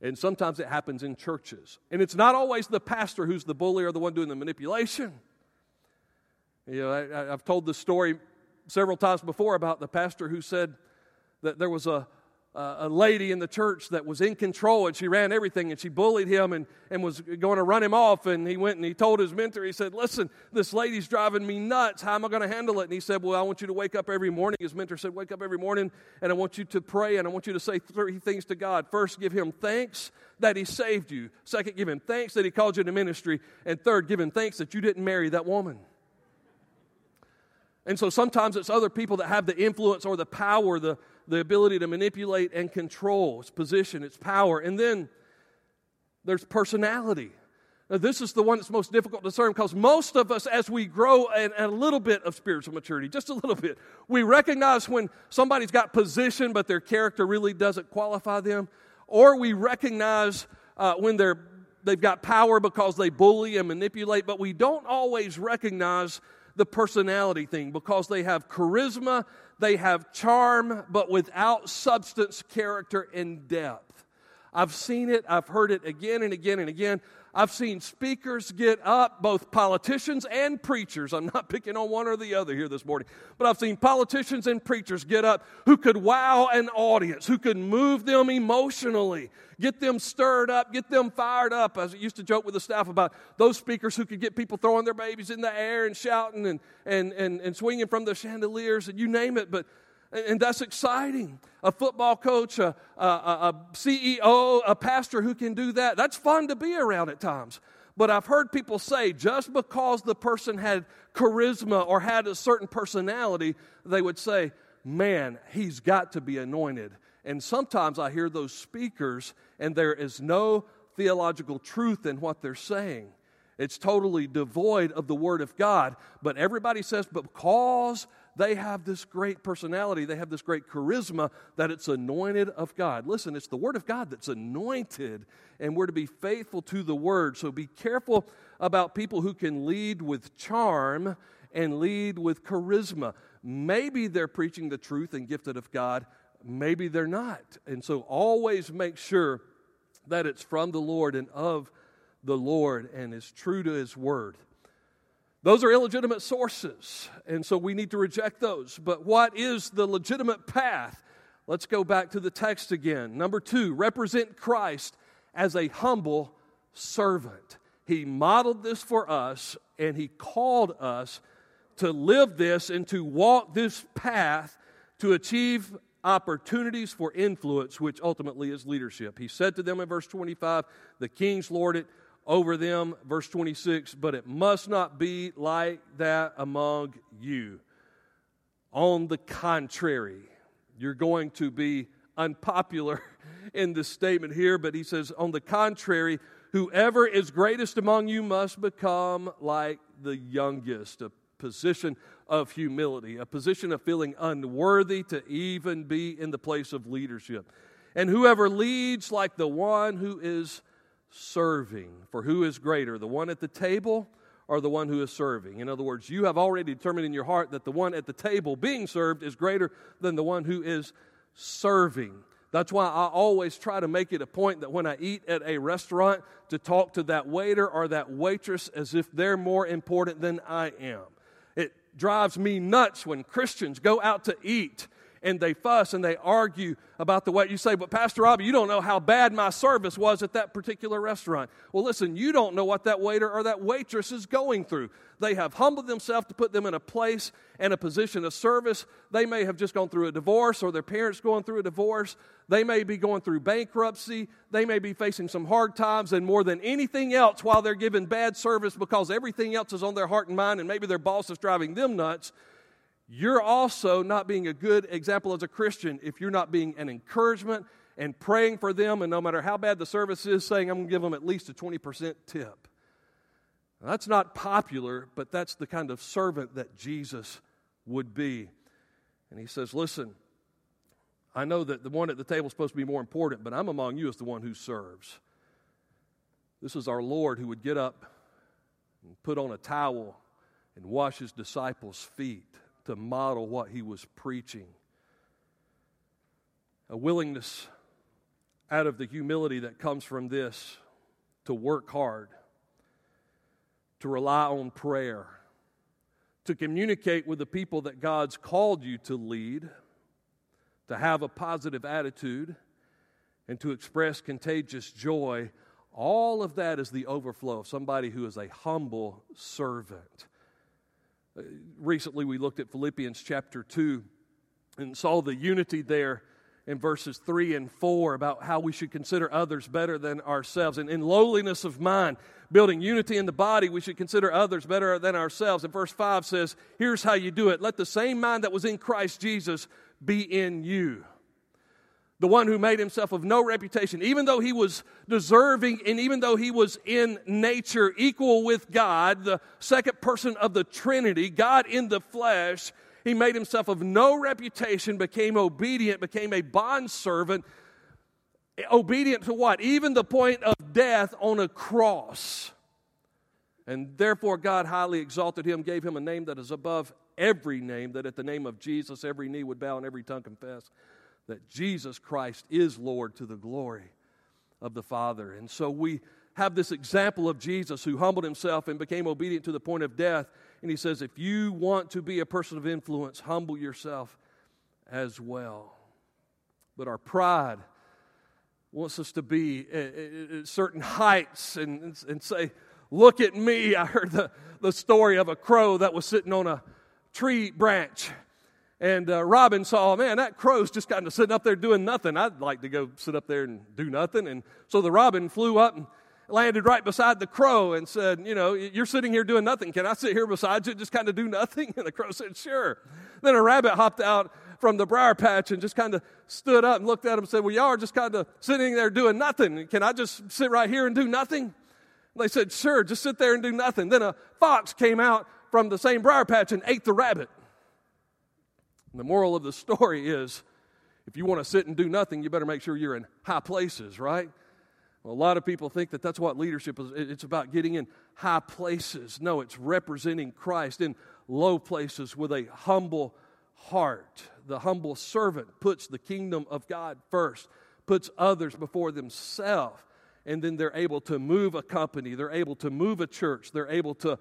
[0.01, 1.77] and sometimes it happens in churches.
[1.91, 5.13] And it's not always the pastor who's the bully or the one doing the manipulation.
[6.67, 8.15] You know, I, have told this story
[8.67, 10.73] several times before about the pastor who said
[11.41, 12.07] that there was a,
[12.55, 15.89] a lady in the church that was in control and she ran everything and she
[15.89, 18.25] bullied him and, and was going to run him off.
[18.25, 21.59] And he went and he told his mentor, he said, Listen, this lady's driving me
[21.59, 22.01] nuts.
[22.01, 22.85] How am I going to handle it?
[22.85, 24.57] And he said, Well, I want you to wake up every morning.
[24.59, 25.91] His mentor said, Wake up every morning
[26.21, 28.55] and I want you to pray and I want you to say three things to
[28.55, 28.87] God.
[28.89, 31.29] First, give him thanks that he saved you.
[31.45, 33.39] Second, give him thanks that he called you to ministry.
[33.65, 35.79] And third, give him thanks that you didn't marry that woman.
[37.85, 40.97] And so sometimes it's other people that have the influence or the power, the,
[41.27, 44.59] the ability to manipulate and control its position, its power.
[44.59, 45.09] And then
[46.23, 47.31] there's personality.
[47.89, 50.69] Now, this is the one that's most difficult to discern because most of us, as
[50.69, 53.77] we grow in a little bit of spiritual maturity, just a little bit,
[54.07, 58.69] we recognize when somebody's got position but their character really doesn't qualify them,
[59.07, 61.37] or we recognize uh, when they're,
[61.83, 66.21] they've got power because they bully and manipulate, but we don't always recognize
[66.55, 69.25] the personality thing because they have charisma,
[69.59, 74.05] they have charm, but without substance, character, and depth.
[74.53, 77.01] I've seen it, I've heard it again and again and again.
[77.35, 81.13] I've seen speakers get up, both politicians and preachers.
[81.13, 83.07] I'm not picking on one or the other here this morning,
[83.39, 87.57] but I've seen politicians and preachers get up who could wow an audience, who could
[87.57, 91.79] move them emotionally, get them stirred up, get them fired up.
[91.79, 94.57] As I used to joke with the staff about those speakers who could get people
[94.57, 98.13] throwing their babies in the air and shouting and, and, and, and swinging from the
[98.13, 99.49] chandeliers and you name it.
[99.49, 99.65] But
[100.13, 101.39] and that's exciting.
[101.63, 106.47] A football coach, a, a, a, CEO, a pastor who can do that, that's fun
[106.49, 107.59] to be around at times.
[107.95, 112.67] But I've heard people say just because the person had charisma or had a certain
[112.67, 114.51] personality, they would say,
[114.83, 116.91] man, he's got to be anointed.
[117.25, 122.55] And sometimes I hear those speakers, and there is no theological truth in what they're
[122.55, 123.07] saying.
[123.57, 125.95] It's totally devoid of the Word of God.
[126.21, 131.71] But everybody says, because they have this great personality, they have this great charisma that
[131.71, 133.07] it's anointed of God.
[133.07, 135.25] Listen, it's the Word of God that's anointed,
[135.59, 137.37] and we're to be faithful to the Word.
[137.37, 138.25] So be careful
[138.59, 141.15] about people who can lead with charm
[141.53, 143.13] and lead with charisma.
[143.43, 146.05] Maybe they're preaching the truth and gifted of God,
[146.43, 147.57] maybe they're not.
[147.67, 149.41] And so always make sure
[150.07, 151.71] that it's from the Lord and of
[152.23, 154.37] the Lord and is true to His Word.
[155.43, 158.79] Those are illegitimate sources, and so we need to reject those.
[158.79, 161.03] But what is the legitimate path?
[161.47, 163.17] Let's go back to the text again.
[163.17, 164.95] Number two, represent Christ
[165.35, 166.33] as a humble
[166.71, 167.57] servant.
[167.85, 171.19] He modeled this for us, and He called us
[171.77, 174.57] to live this and to walk this path
[174.99, 175.75] to achieve
[176.05, 179.19] opportunities for influence, which ultimately is leadership.
[179.19, 180.63] He said to them in verse 25,
[180.99, 181.87] The kings lord it
[182.25, 182.95] over them.
[183.07, 187.59] Verse 26 But it must not be like that among you.
[188.71, 190.21] On the contrary,
[190.77, 193.01] you're going to be unpopular
[193.53, 196.19] in this statement here, but he says, On the contrary,
[196.51, 201.01] whoever is greatest among you must become like the youngest.
[201.01, 201.97] A position
[202.29, 207.51] of humility, a position of feeling unworthy to even be in the place of leadership.
[207.95, 210.61] And whoever leads like the one who is
[211.13, 211.89] serving.
[212.09, 214.07] For who is greater, the one at the table
[214.47, 215.59] or the one who is serving?
[215.59, 218.13] In other words, you have already determined in your heart that the one at the
[218.13, 219.71] table being served is greater
[220.01, 220.93] than the one who is
[221.35, 222.13] serving.
[222.51, 225.41] That's why I always try to make it a point that when I eat at
[225.43, 230.21] a restaurant, to talk to that waiter or that waitress as if they're more important
[230.21, 231.01] than I am.
[231.55, 234.87] It drives me nuts when Christians go out to eat
[235.23, 238.51] and they fuss and they argue about the way you say, but Pastor Robbie, you
[238.51, 241.49] don't know how bad my service was at that particular restaurant.
[241.71, 244.89] Well, listen, you don't know what that waiter or that waitress is going through.
[245.19, 248.85] They have humbled themselves to put them in a place and a position of service.
[249.11, 252.17] They may have just gone through a divorce or their parents going through a divorce.
[252.49, 254.27] They may be going through bankruptcy.
[254.51, 256.11] They may be facing some hard times.
[256.11, 259.95] And more than anything else, while they're giving bad service because everything else is on
[259.95, 262.33] their heart and mind and maybe their boss is driving them nuts,
[263.15, 266.89] you're also not being a good example as a Christian if you're not being an
[266.89, 270.77] encouragement and praying for them, and no matter how bad the service is, saying, I'm
[270.77, 272.67] going to give them at least a 20% tip.
[273.79, 277.39] Now, that's not popular, but that's the kind of servant that Jesus
[277.85, 278.49] would be.
[279.29, 280.15] And he says, Listen,
[281.35, 283.53] I know that the one at the table is supposed to be more important, but
[283.53, 285.19] I'm among you as the one who serves.
[286.63, 288.07] This is our Lord who would get up
[289.03, 290.17] and put on a towel
[290.75, 292.45] and wash his disciples' feet
[292.85, 294.67] to model what he was preaching.
[296.89, 297.67] A willingness
[298.69, 300.77] out of the humility that comes from this
[301.45, 302.29] to work hard,
[303.99, 305.27] to rely on prayer,
[306.45, 309.69] to communicate with the people that God's called you to lead,
[310.87, 312.55] to have a positive attitude,
[313.47, 315.51] and to express contagious joy.
[315.93, 320.27] All of that is the overflow of somebody who is a humble servant.
[321.37, 321.41] Uh,
[321.79, 324.03] recently, we looked at Philippians chapter 2
[324.77, 326.23] and saw the unity there
[326.67, 330.77] in verses 3 and 4 about how we should consider others better than ourselves.
[330.77, 332.17] And in lowliness of mind,
[332.51, 335.63] building unity in the body, we should consider others better than ourselves.
[335.63, 338.65] And verse 5 says, Here's how you do it let the same mind that was
[338.65, 339.67] in Christ Jesus
[340.03, 341.03] be in you
[342.23, 346.21] the one who made himself of no reputation, even though he was deserving and even
[346.21, 351.67] though he was in nature equal with God, the second person of the Trinity, God
[351.67, 352.71] in the flesh,
[353.03, 357.43] he made himself of no reputation, became obedient, became a bondservant.
[358.71, 359.59] Obedient to what?
[359.59, 362.53] Even the point of death on a cross.
[363.67, 367.91] And therefore, God highly exalted him, gave him a name that is above every name,
[367.91, 370.71] that at the name of Jesus every knee would bow and every tongue confess
[371.27, 373.91] that Jesus Christ is Lord to the glory
[374.61, 375.33] of the Father.
[375.33, 376.01] And so we
[376.35, 379.95] have this example of Jesus who humbled himself and became obedient to the point of
[379.95, 380.27] death.
[380.61, 384.17] And he says, if you want to be a person of influence, humble yourself
[384.91, 385.77] as well.
[386.75, 387.59] But our pride
[388.71, 392.51] wants us to be at certain heights and, and say,
[392.93, 393.75] Look at me.
[393.75, 394.29] I heard the,
[394.61, 396.61] the story of a crow that was sitting on a
[397.11, 398.11] tree branch
[398.83, 402.17] and uh, Robin saw, man, that crow's just kind of sitting up there doing nothing.
[402.17, 404.27] I'd like to go sit up there and do nothing.
[404.27, 405.87] And so the robin flew up and
[406.27, 409.71] landed right beside the crow and said, You know, you're sitting here doing nothing.
[409.71, 411.73] Can I sit here beside you and just kind of do nothing?
[411.77, 412.77] And the crow said, Sure.
[413.21, 416.75] Then a rabbit hopped out from the briar patch and just kind of stood up
[416.75, 419.17] and looked at him and said, Well, y'all are just kind of sitting there doing
[419.17, 419.65] nothing.
[419.67, 421.43] Can I just sit right here and do nothing?
[421.43, 421.53] And
[422.17, 423.87] they said, Sure, just sit there and do nothing.
[423.87, 427.29] Then a fox came out from the same briar patch and ate the rabbit.
[428.93, 430.43] And the moral of the story is
[431.07, 433.41] if you want to sit and do nothing, you better make sure you're in high
[433.41, 434.29] places, right?
[435.03, 436.91] Well, a lot of people think that that's what leadership is.
[436.95, 439.19] It's about getting in high places.
[439.19, 440.95] No, it's representing Christ in
[441.27, 443.15] low places with a humble
[443.55, 444.23] heart.
[444.47, 447.47] The humble servant puts the kingdom of God first,
[447.85, 449.81] puts others before themselves,
[450.25, 453.69] and then they're able to move a company, they're able to move a church, they're
[453.69, 454.19] able to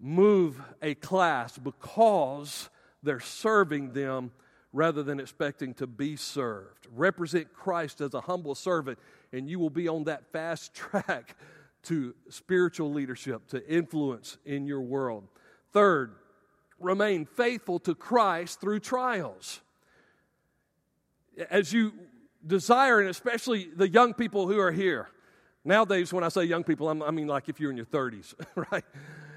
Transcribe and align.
move 0.00 0.60
a 0.82 0.94
class 0.94 1.58
because 1.58 2.70
they're 3.04 3.20
serving 3.20 3.92
them 3.92 4.32
rather 4.72 5.02
than 5.02 5.20
expecting 5.20 5.72
to 5.74 5.86
be 5.86 6.16
served. 6.16 6.88
Represent 6.92 7.52
Christ 7.52 8.00
as 8.00 8.14
a 8.14 8.20
humble 8.20 8.54
servant, 8.54 8.98
and 9.32 9.48
you 9.48 9.58
will 9.58 9.70
be 9.70 9.88
on 9.88 10.04
that 10.04 10.32
fast 10.32 10.74
track 10.74 11.36
to 11.84 12.14
spiritual 12.28 12.92
leadership, 12.92 13.46
to 13.48 13.66
influence 13.68 14.38
in 14.44 14.66
your 14.66 14.80
world. 14.80 15.28
Third, 15.72 16.14
remain 16.80 17.26
faithful 17.26 17.78
to 17.80 17.94
Christ 17.94 18.60
through 18.60 18.80
trials. 18.80 19.60
As 21.50 21.72
you 21.72 21.92
desire, 22.46 23.00
and 23.00 23.08
especially 23.08 23.68
the 23.74 23.88
young 23.88 24.14
people 24.14 24.46
who 24.46 24.58
are 24.58 24.72
here. 24.72 25.08
Nowadays, 25.64 26.12
when 26.12 26.24
I 26.24 26.28
say 26.28 26.44
young 26.44 26.64
people, 26.64 26.88
I 26.88 27.10
mean 27.10 27.26
like 27.26 27.48
if 27.48 27.58
you're 27.58 27.70
in 27.70 27.76
your 27.76 27.86
30s, 27.86 28.34
right? 28.70 28.84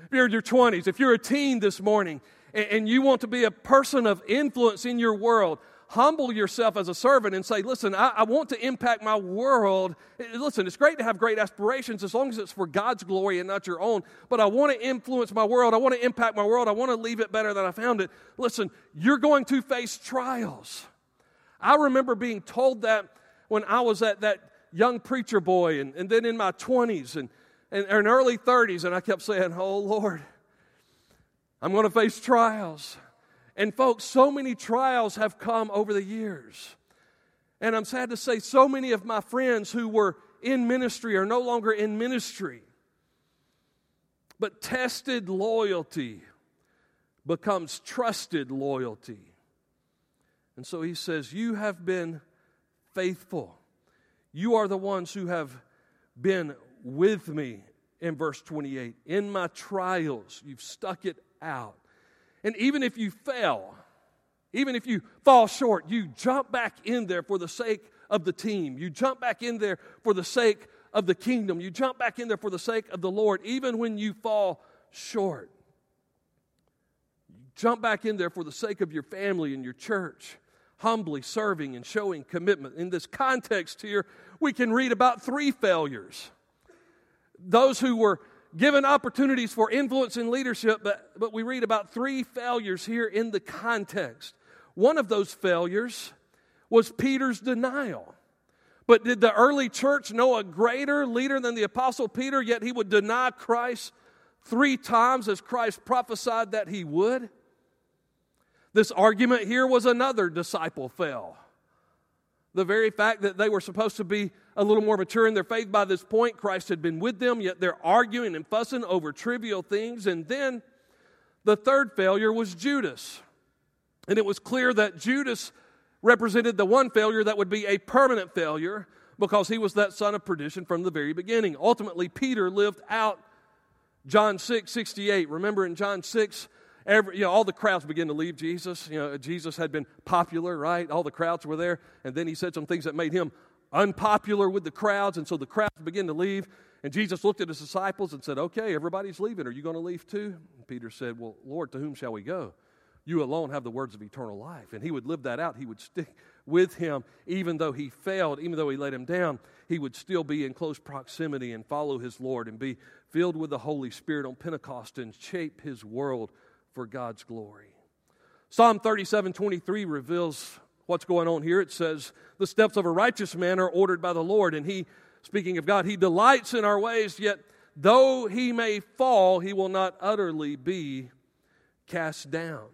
If 0.05 0.13
you're 0.13 0.25
in 0.25 0.31
your 0.31 0.41
20s, 0.41 0.87
if 0.87 0.99
you're 0.99 1.13
a 1.13 1.19
teen 1.19 1.59
this 1.59 1.81
morning 1.81 2.21
and 2.57 2.89
you 2.89 3.01
want 3.01 3.21
to 3.21 3.27
be 3.27 3.43
a 3.43 3.51
person 3.51 4.07
of 4.07 4.21
influence 4.27 4.85
in 4.85 4.99
your 4.99 5.15
world, 5.15 5.59
humble 5.89 6.33
yourself 6.33 6.75
as 6.75 6.89
a 6.89 6.95
servant 6.95 7.33
and 7.33 7.45
say, 7.45 7.61
Listen, 7.61 7.95
I, 7.95 8.09
I, 8.17 8.23
want 8.23 8.49
to 8.49 8.65
impact 8.65 9.03
my 9.03 9.15
world. 9.15 9.95
Eh, 10.19 10.25
listen, 10.37 10.67
it's 10.67 10.77
great 10.77 10.97
to 10.97 11.03
have 11.03 11.17
great 11.17 11.39
aspirations 11.39 12.03
as 12.03 12.13
long 12.13 12.29
as 12.29 12.37
it's 12.37 12.51
for 12.51 12.67
God's 12.67 13.03
glory 13.03 13.39
and 13.39 13.47
not 13.47 13.67
your 13.67 13.79
own. 13.79 14.03
But 14.29 14.39
I 14.39 14.45
want 14.45 14.73
to 14.73 14.85
influence 14.85 15.33
my 15.33 15.45
world. 15.45 15.73
I 15.73 15.77
want 15.77 15.95
to 15.95 16.03
impact 16.03 16.35
my 16.35 16.43
world. 16.43 16.67
I 16.67 16.71
want 16.71 16.91
to 16.91 16.95
leave 16.95 17.19
it 17.19 17.31
better 17.31 17.53
than 17.53 17.65
I 17.65 17.71
found 17.71 18.01
it. 18.01 18.11
Listen, 18.37 18.69
you're 18.93 19.17
going 19.17 19.45
to 19.45 19.61
face 19.61 19.97
trials. 19.97 20.85
I 21.61 21.75
remember 21.75 22.15
being 22.15 22.41
told 22.41 22.81
that 22.81 23.09
when 23.47 23.63
I 23.65 23.81
was 23.81 24.01
at 24.01 24.21
that 24.21 24.51
young 24.71 24.99
preacher 24.99 25.39
boy 25.39 25.79
and, 25.79 25.95
and 25.95 26.09
then 26.09 26.25
in 26.25 26.37
my 26.37 26.51
20s 26.51 27.15
and, 27.15 27.29
and, 27.71 27.85
and 27.85 28.07
early 28.07 28.37
30s, 28.37 28.83
and 28.83 28.93
I 28.93 28.99
kept 28.99 29.21
saying, 29.21 29.53
Oh 29.53 29.79
Lord, 29.79 30.21
I'm 31.61 31.71
going 31.71 31.83
to 31.83 31.89
face 31.89 32.19
trials. 32.19 32.97
And 33.55 33.73
folks, 33.73 34.03
so 34.03 34.29
many 34.29 34.53
trials 34.53 35.15
have 35.15 35.39
come 35.39 35.71
over 35.73 35.93
the 35.93 36.03
years. 36.03 36.75
And 37.59 37.75
I'm 37.75 37.85
sad 37.85 38.11
to 38.11 38.17
say, 38.17 38.39
so 38.39 38.69
many 38.69 38.91
of 38.91 39.03
my 39.03 39.21
friends 39.21 39.71
who 39.71 39.87
were 39.87 40.17
in 40.41 40.67
ministry 40.67 41.17
are 41.17 41.25
no 41.25 41.39
longer 41.39 41.71
in 41.71 41.97
ministry. 41.97 42.61
But 44.39 44.61
tested 44.61 45.29
loyalty 45.29 46.21
becomes 47.25 47.79
trusted 47.79 48.51
loyalty. 48.51 49.19
And 50.55 50.65
so 50.65 50.81
he 50.81 50.93
says, 50.93 51.33
You 51.33 51.55
have 51.55 51.85
been 51.85 52.21
faithful. 52.93 53.57
You 54.31 54.55
are 54.55 54.67
the 54.67 54.77
ones 54.77 55.13
who 55.13 55.27
have 55.27 55.51
been 56.19 56.55
with 56.83 57.27
me 57.27 57.63
in 57.99 58.15
verse 58.15 58.41
28. 58.41 58.95
In 59.07 59.31
my 59.31 59.47
trials, 59.47 60.43
you've 60.45 60.61
stuck 60.61 61.05
it 61.05 61.17
out. 61.41 61.75
And 62.43 62.55
even 62.57 62.83
if 62.83 62.97
you 62.97 63.11
fail, 63.11 63.75
even 64.53 64.75
if 64.75 64.87
you 64.87 65.01
fall 65.23 65.47
short, 65.47 65.89
you 65.89 66.07
jump 66.07 66.51
back 66.51 66.77
in 66.85 67.07
there 67.07 67.23
for 67.23 67.37
the 67.37 67.47
sake 67.47 67.91
of 68.09 68.23
the 68.23 68.33
team. 68.33 68.77
You 68.77 68.89
jump 68.89 69.19
back 69.19 69.43
in 69.43 69.57
there 69.57 69.79
for 70.03 70.13
the 70.13 70.23
sake 70.23 70.67
of 70.93 71.05
the 71.05 71.15
kingdom. 71.15 71.59
You 71.59 71.69
jump 71.69 71.99
back 71.99 72.19
in 72.19 72.27
there 72.27 72.37
for 72.37 72.49
the 72.49 72.59
sake 72.59 72.89
of 72.89 73.01
the 73.01 73.11
Lord, 73.11 73.41
even 73.43 73.77
when 73.77 73.97
you 73.97 74.13
fall 74.13 74.63
short. 74.89 75.51
You 77.29 77.45
jump 77.55 77.81
back 77.81 78.05
in 78.05 78.17
there 78.17 78.29
for 78.29 78.43
the 78.43 78.51
sake 78.51 78.81
of 78.81 78.93
your 78.93 79.03
family 79.03 79.53
and 79.53 79.63
your 79.63 79.73
church, 79.73 80.37
humbly 80.77 81.21
serving 81.21 81.75
and 81.75 81.85
showing 81.85 82.23
commitment. 82.23 82.75
In 82.75 82.89
this 82.89 83.05
context 83.05 83.81
here, 83.81 84.05
we 84.39 84.53
can 84.53 84.71
read 84.71 84.91
about 84.91 85.21
three 85.21 85.51
failures. 85.51 86.31
Those 87.37 87.79
who 87.79 87.97
were 87.97 88.19
given 88.55 88.85
opportunities 88.85 89.53
for 89.53 89.69
influence 89.69 90.17
and 90.17 90.29
leadership, 90.29 90.81
but, 90.83 91.11
but 91.17 91.33
we 91.33 91.43
read 91.43 91.63
about 91.63 91.93
three 91.93 92.23
failures 92.23 92.85
here 92.85 93.05
in 93.05 93.31
the 93.31 93.39
context. 93.39 94.35
One 94.75 94.97
of 94.97 95.09
those 95.09 95.33
failures 95.33 96.13
was 96.69 96.91
Peter's 96.91 97.39
denial. 97.39 98.13
But 98.85 99.03
did 99.03 99.19
the 99.19 99.33
early 99.33 99.67
church 99.67 100.13
know 100.13 100.37
a 100.37 100.43
greater 100.43 101.05
leader 101.05 101.39
than 101.39 101.55
the 101.55 101.63
Apostle 101.63 102.07
Peter, 102.07 102.41
yet 102.41 102.63
he 102.63 102.71
would 102.71 102.89
deny 102.89 103.31
Christ 103.31 103.91
three 104.43 104.77
times 104.77 105.27
as 105.27 105.41
Christ 105.41 105.83
prophesied 105.83 106.51
that 106.51 106.69
he 106.69 106.85
would? 106.85 107.29
This 108.73 108.91
argument 108.91 109.47
here 109.47 109.67
was 109.67 109.85
another 109.85 110.29
disciple 110.29 110.87
fell. 110.87 111.37
The 112.53 112.63
very 112.63 112.91
fact 112.91 113.23
that 113.23 113.37
they 113.37 113.49
were 113.49 113.61
supposed 113.61 113.97
to 113.97 114.03
be 114.03 114.31
a 114.57 114.63
little 114.63 114.83
more 114.83 114.97
mature 114.97 115.27
in 115.27 115.35
their 115.35 115.43
faith 115.43 115.71
by 115.71 115.85
this 115.85 116.03
point, 116.03 116.35
Christ 116.35 116.67
had 116.67 116.81
been 116.81 116.99
with 116.99 117.19
them, 117.19 117.39
yet 117.39 117.61
they're 117.61 117.83
arguing 117.85 118.35
and 118.35 118.45
fussing 118.45 118.83
over 118.83 119.13
trivial 119.13 119.61
things. 119.61 120.07
And 120.07 120.27
then 120.27 120.63
the 121.45 121.55
third 121.55 121.91
failure 121.95 122.33
was 122.33 122.55
Judas. 122.55 123.21
And 124.07 124.17
it 124.17 124.25
was 124.25 124.39
clear 124.39 124.73
that 124.73 124.97
Judas 124.97 125.51
represented 126.01 126.57
the 126.57 126.65
one 126.65 126.89
failure 126.89 127.23
that 127.23 127.37
would 127.37 127.49
be 127.49 127.65
a 127.67 127.77
permanent 127.77 128.33
failure 128.33 128.87
because 129.19 129.47
he 129.47 129.57
was 129.57 129.73
that 129.75 129.93
son 129.93 130.15
of 130.15 130.25
perdition 130.25 130.65
from 130.65 130.83
the 130.83 130.91
very 130.91 131.13
beginning. 131.13 131.55
Ultimately, 131.59 132.09
Peter 132.09 132.49
lived 132.49 132.81
out 132.89 133.19
John 134.07 134.39
6 134.39 134.71
68. 134.71 135.29
Remember 135.29 135.65
in 135.65 135.75
John 135.75 136.01
6, 136.01 136.47
every, 136.85 137.17
you 137.17 137.23
know, 137.23 137.31
all 137.31 137.43
the 137.43 137.53
crowds 137.53 137.85
began 137.85 138.07
to 138.07 138.13
leave 138.13 138.35
Jesus. 138.35 138.87
You 138.89 138.99
know, 138.99 139.17
Jesus 139.17 139.57
had 139.57 139.71
been 139.71 139.85
popular, 140.05 140.57
right? 140.57 140.89
All 140.89 141.03
the 141.03 141.11
crowds 141.11 141.45
were 141.45 141.55
there. 141.57 141.79
And 142.03 142.15
then 142.15 142.27
he 142.27 142.33
said 142.35 142.53
some 142.53 142.65
things 142.65 142.85
that 142.85 142.95
made 142.95 143.13
him 143.13 143.31
unpopular 143.71 144.49
with 144.49 144.63
the 144.63 144.71
crowds. 144.71 145.17
And 145.17 145.27
so 145.27 145.37
the 145.37 145.45
crowds 145.45 145.75
begin 145.83 146.07
to 146.07 146.13
leave. 146.13 146.47
And 146.83 146.93
Jesus 146.93 147.23
looked 147.23 147.41
at 147.41 147.47
his 147.47 147.59
disciples 147.59 148.13
and 148.13 148.23
said, 148.23 148.37
Okay, 148.37 148.73
everybody's 148.75 149.19
leaving. 149.19 149.47
Are 149.47 149.51
you 149.51 149.61
going 149.61 149.75
to 149.75 149.79
leave 149.79 150.05
too? 150.07 150.35
And 150.55 150.67
Peter 150.67 150.89
said, 150.89 151.19
Well, 151.19 151.35
Lord, 151.45 151.71
to 151.71 151.79
whom 151.79 151.95
shall 151.95 152.11
we 152.11 152.21
go? 152.21 152.53
You 153.07 153.23
alone 153.23 153.51
have 153.51 153.63
the 153.63 153.71
words 153.71 153.95
of 153.95 154.01
eternal 154.01 154.37
life. 154.37 154.73
And 154.73 154.83
he 154.83 154.91
would 154.91 155.05
live 155.05 155.23
that 155.23 155.39
out. 155.39 155.55
He 155.55 155.65
would 155.65 155.79
stick 155.79 156.13
with 156.45 156.75
him, 156.75 157.05
even 157.25 157.57
though 157.57 157.71
he 157.71 157.89
failed, 157.89 158.39
even 158.41 158.57
though 158.57 158.69
he 158.69 158.75
let 158.75 158.93
him 158.93 159.05
down. 159.05 159.39
He 159.69 159.79
would 159.79 159.95
still 159.95 160.25
be 160.25 160.45
in 160.45 160.53
close 160.53 160.77
proximity 160.77 161.53
and 161.53 161.65
follow 161.65 161.99
his 161.99 162.19
Lord 162.19 162.49
and 162.49 162.59
be 162.59 162.77
filled 163.09 163.37
with 163.37 163.49
the 163.49 163.59
Holy 163.59 163.91
Spirit 163.91 164.25
on 164.25 164.35
Pentecost 164.35 164.97
and 164.97 165.15
shape 165.15 165.61
his 165.61 165.85
world 165.85 166.31
for 166.73 166.85
God's 166.85 167.23
glory. 167.23 167.67
Psalm 168.49 168.79
37 168.79 169.33
23 169.33 169.85
reveals 169.85 170.59
what's 170.87 171.05
going 171.05 171.27
on 171.27 171.43
here. 171.43 171.61
It 171.61 171.71
says, 171.71 172.11
The 172.39 172.47
steps 172.47 172.75
of 172.75 172.85
a 172.85 172.91
righteous 172.91 173.35
man 173.35 173.59
are 173.59 173.69
ordered 173.69 174.01
by 174.01 174.13
the 174.13 174.23
Lord, 174.23 174.55
and 174.55 174.65
he, 174.65 174.85
speaking 175.21 175.57
of 175.57 175.65
God, 175.65 175.85
he 175.85 175.95
delights 175.95 176.53
in 176.53 176.65
our 176.65 176.79
ways, 176.79 177.19
yet 177.19 177.39
though 177.75 178.27
he 178.27 178.51
may 178.51 178.79
fall, 178.79 179.39
he 179.39 179.53
will 179.53 179.69
not 179.69 179.95
utterly 180.01 180.55
be 180.55 181.11
cast 181.85 182.31
down 182.31 182.67